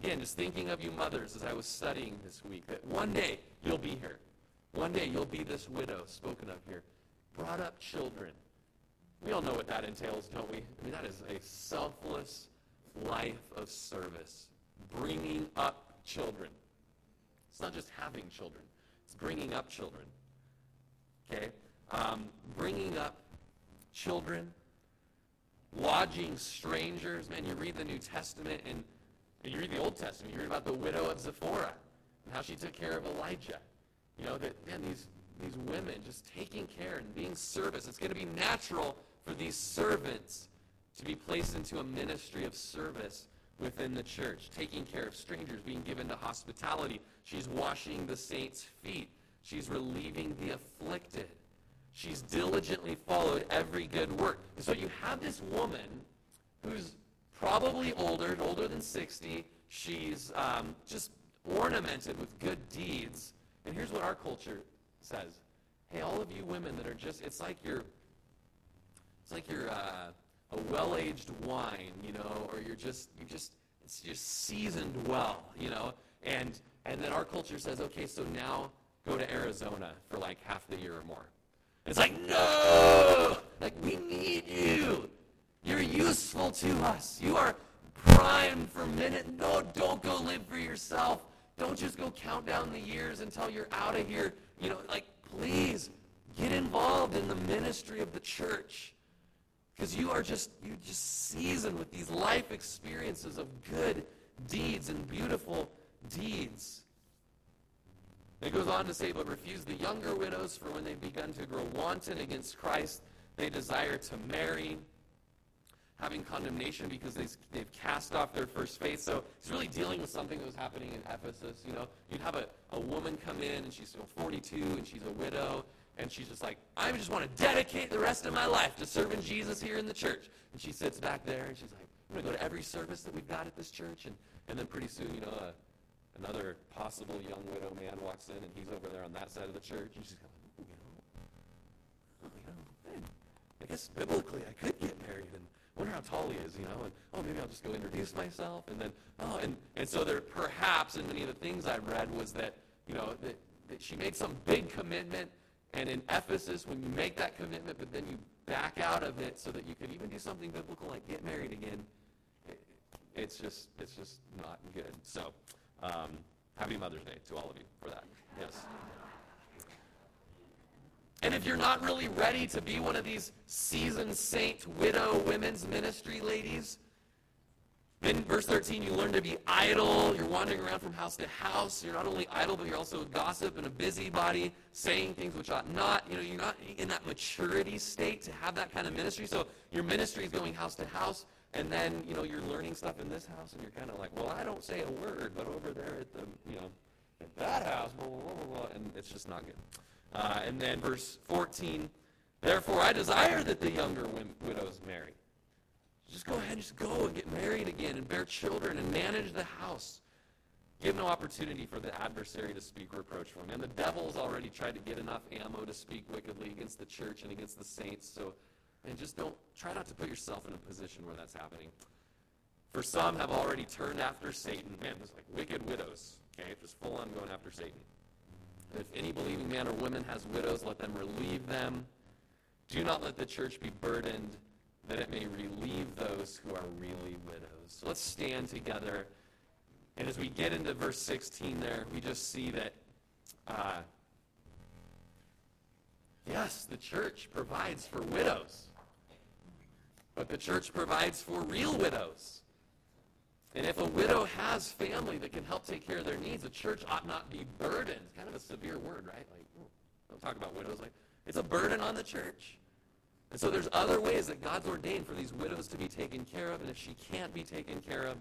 [0.03, 3.41] Again, just thinking of you mothers as I was studying this week, that one day
[3.65, 4.19] you'll be here.
[4.73, 6.83] One day you'll be this widow spoken of here.
[7.37, 8.31] Brought up children.
[9.21, 10.59] We all know what that entails, don't we?
[10.59, 12.49] I mean, that is a selfless
[13.05, 14.47] life of service.
[14.95, 16.51] Bringing up children.
[17.51, 18.63] It's not just having children,
[19.05, 20.05] it's bringing up children.
[21.31, 21.49] Okay?
[21.91, 22.27] Um,
[22.57, 23.17] bringing up
[23.93, 24.53] children,
[25.77, 27.29] lodging strangers.
[27.29, 28.85] Man, you read the New Testament and,
[29.53, 31.75] you read the Old Testament, you read about the widow of Zarephath
[32.25, 33.59] and how she took care of Elijah.
[34.19, 35.07] You know, that, man, these,
[35.41, 37.87] these women just taking care and being service.
[37.87, 40.49] It's going to be natural for these servants
[40.97, 43.27] to be placed into a ministry of service
[43.59, 47.01] within the church, taking care of strangers, being given to hospitality.
[47.25, 49.09] She's washing the saints' feet.
[49.43, 51.29] She's relieving the afflicted.
[51.93, 54.39] She's diligently followed every good work.
[54.57, 55.81] And so you have this woman
[56.65, 56.93] who's
[57.39, 59.45] probably older, older than 60.
[59.69, 61.13] She's um, just
[61.45, 63.35] ornamented with good deeds.
[63.65, 64.61] And here's what our culture
[65.01, 65.41] says.
[65.91, 67.85] Hey, all of you women that are just, it's like you're,
[69.23, 70.11] it's like you're uh,
[70.53, 75.71] a well-aged wine, you know, or you're just, you just, it's just seasoned well, you
[75.71, 75.95] know.
[76.23, 78.71] And, and then our culture says, okay, so now
[79.07, 81.31] go to Arizona for like half the year or more.
[81.87, 83.39] It's like, no!
[83.61, 85.09] Like, we need you.
[85.69, 87.21] You're useful to us.
[87.23, 87.55] You are
[88.07, 89.27] primed for minute.
[89.39, 91.27] No, don't go live for yourself.
[91.59, 94.33] Don't just go count down the years until you're out of here.
[94.59, 95.91] You know, like, please
[96.39, 98.95] get involved in the ministry of the church.
[99.77, 104.05] Because you are just, you just seasoned with these life experiences of good
[104.49, 105.71] deeds and beautiful
[106.09, 106.85] deeds.
[108.41, 111.45] It goes on to say, but refuse the younger widows, for when they've begun to
[111.45, 113.03] grow wanton against Christ,
[113.37, 114.79] they desire to marry,
[116.01, 119.01] having condemnation because they, they've cast off their first faith.
[119.01, 121.65] So he's really dealing with something that was happening in Ephesus.
[121.67, 124.87] You know, you'd have a, a woman come in, and she's you know, 42, and
[124.87, 125.65] she's a widow,
[125.99, 128.87] and she's just like, I just want to dedicate the rest of my life to
[128.87, 130.31] serving Jesus here in the church.
[130.53, 133.03] And she sits back there, and she's like, I'm going to go to every service
[133.03, 134.07] that we've got at this church.
[134.07, 134.15] And,
[134.47, 135.51] and then pretty soon, you know, uh,
[136.19, 139.55] another possible young widow man walks in and he's over there on that side of
[139.55, 143.07] the church and she's going, you know, you know,
[143.63, 145.47] I guess biblically I could get married and
[145.79, 148.65] wonder how tall he is, you know, and oh maybe I'll just go introduce myself
[148.69, 152.11] and then oh and, and so there perhaps in many of the things I read
[152.11, 152.55] was that,
[152.87, 153.37] you know, that,
[153.69, 155.31] that she made some big commitment
[155.75, 159.39] and in Ephesus when you make that commitment but then you back out of it
[159.39, 161.85] so that you could even do something biblical like get married again,
[162.49, 162.59] it,
[163.15, 164.93] it's just it's just not good.
[165.03, 165.33] So
[165.83, 166.11] um,
[166.57, 168.05] happy Mother's Day to all of you for that.
[168.41, 168.65] Yes.
[171.39, 176.21] If you're not really ready to be one of these seasoned saint widow women's ministry
[176.21, 176.79] ladies,
[178.01, 180.17] Then, verse 13, you learn to be idle.
[180.17, 181.85] You're wandering around from house to house.
[181.85, 185.49] You're not only idle, but you're also a gossip and a busybody, saying things which
[185.49, 186.03] ought not.
[186.11, 189.27] You know, you're not in that maturity state to have that kind of ministry.
[189.27, 191.25] So your ministry is going house to house,
[191.55, 194.11] and then, you know, you're learning stuff in this house, and you're kind of like,
[194.17, 196.71] well, I don't say a word, but over there at the, you know,
[197.21, 199.55] at that house, blah blah, blah, blah, blah, and it's just not good.
[200.15, 201.91] Uh, and then verse 14,
[202.41, 204.07] therefore I desire that the younger
[204.43, 205.15] widows marry
[206.11, 209.33] just go ahead and just go and get married again and bear children and manage
[209.33, 210.01] the house.
[210.83, 213.47] Give no opportunity for the adversary to speak reproachfully.
[213.53, 217.23] And the devil's already tried to get enough ammo to speak wickedly against the church
[217.25, 218.09] and against the saints.
[218.09, 218.35] So,
[218.85, 221.69] and just don't try not to put yourself in a position where that's happening.
[222.73, 224.77] For some have already turned after Satan.
[224.81, 226.19] Man, it's like wicked widows.
[226.39, 227.81] Okay, just full on going after Satan.
[228.77, 231.87] If any believing man or woman has widows, let them relieve them.
[232.69, 234.37] Do not let the church be burdened
[234.89, 237.49] that it may relieve those who are really widows.
[237.69, 239.07] So let's stand together.
[239.97, 242.73] And as we get into verse 16 there, we just see that,
[243.47, 243.81] uh,
[246.27, 248.69] yes, the church provides for widows.
[250.15, 252.43] But the church provides for real widows.
[253.59, 256.49] And if a widow has family that can help take care of their needs, the
[256.49, 257.99] church ought not be burdened.
[258.07, 259.17] It's kind of a severe word, right?
[259.17, 259.67] Like,
[260.09, 260.93] don't talk about widows like
[261.27, 262.57] it's a burden on the church.
[263.33, 266.53] And so there's other ways that God's ordained for these widows to be taken care
[266.53, 268.19] of, and if she can't be taken care of,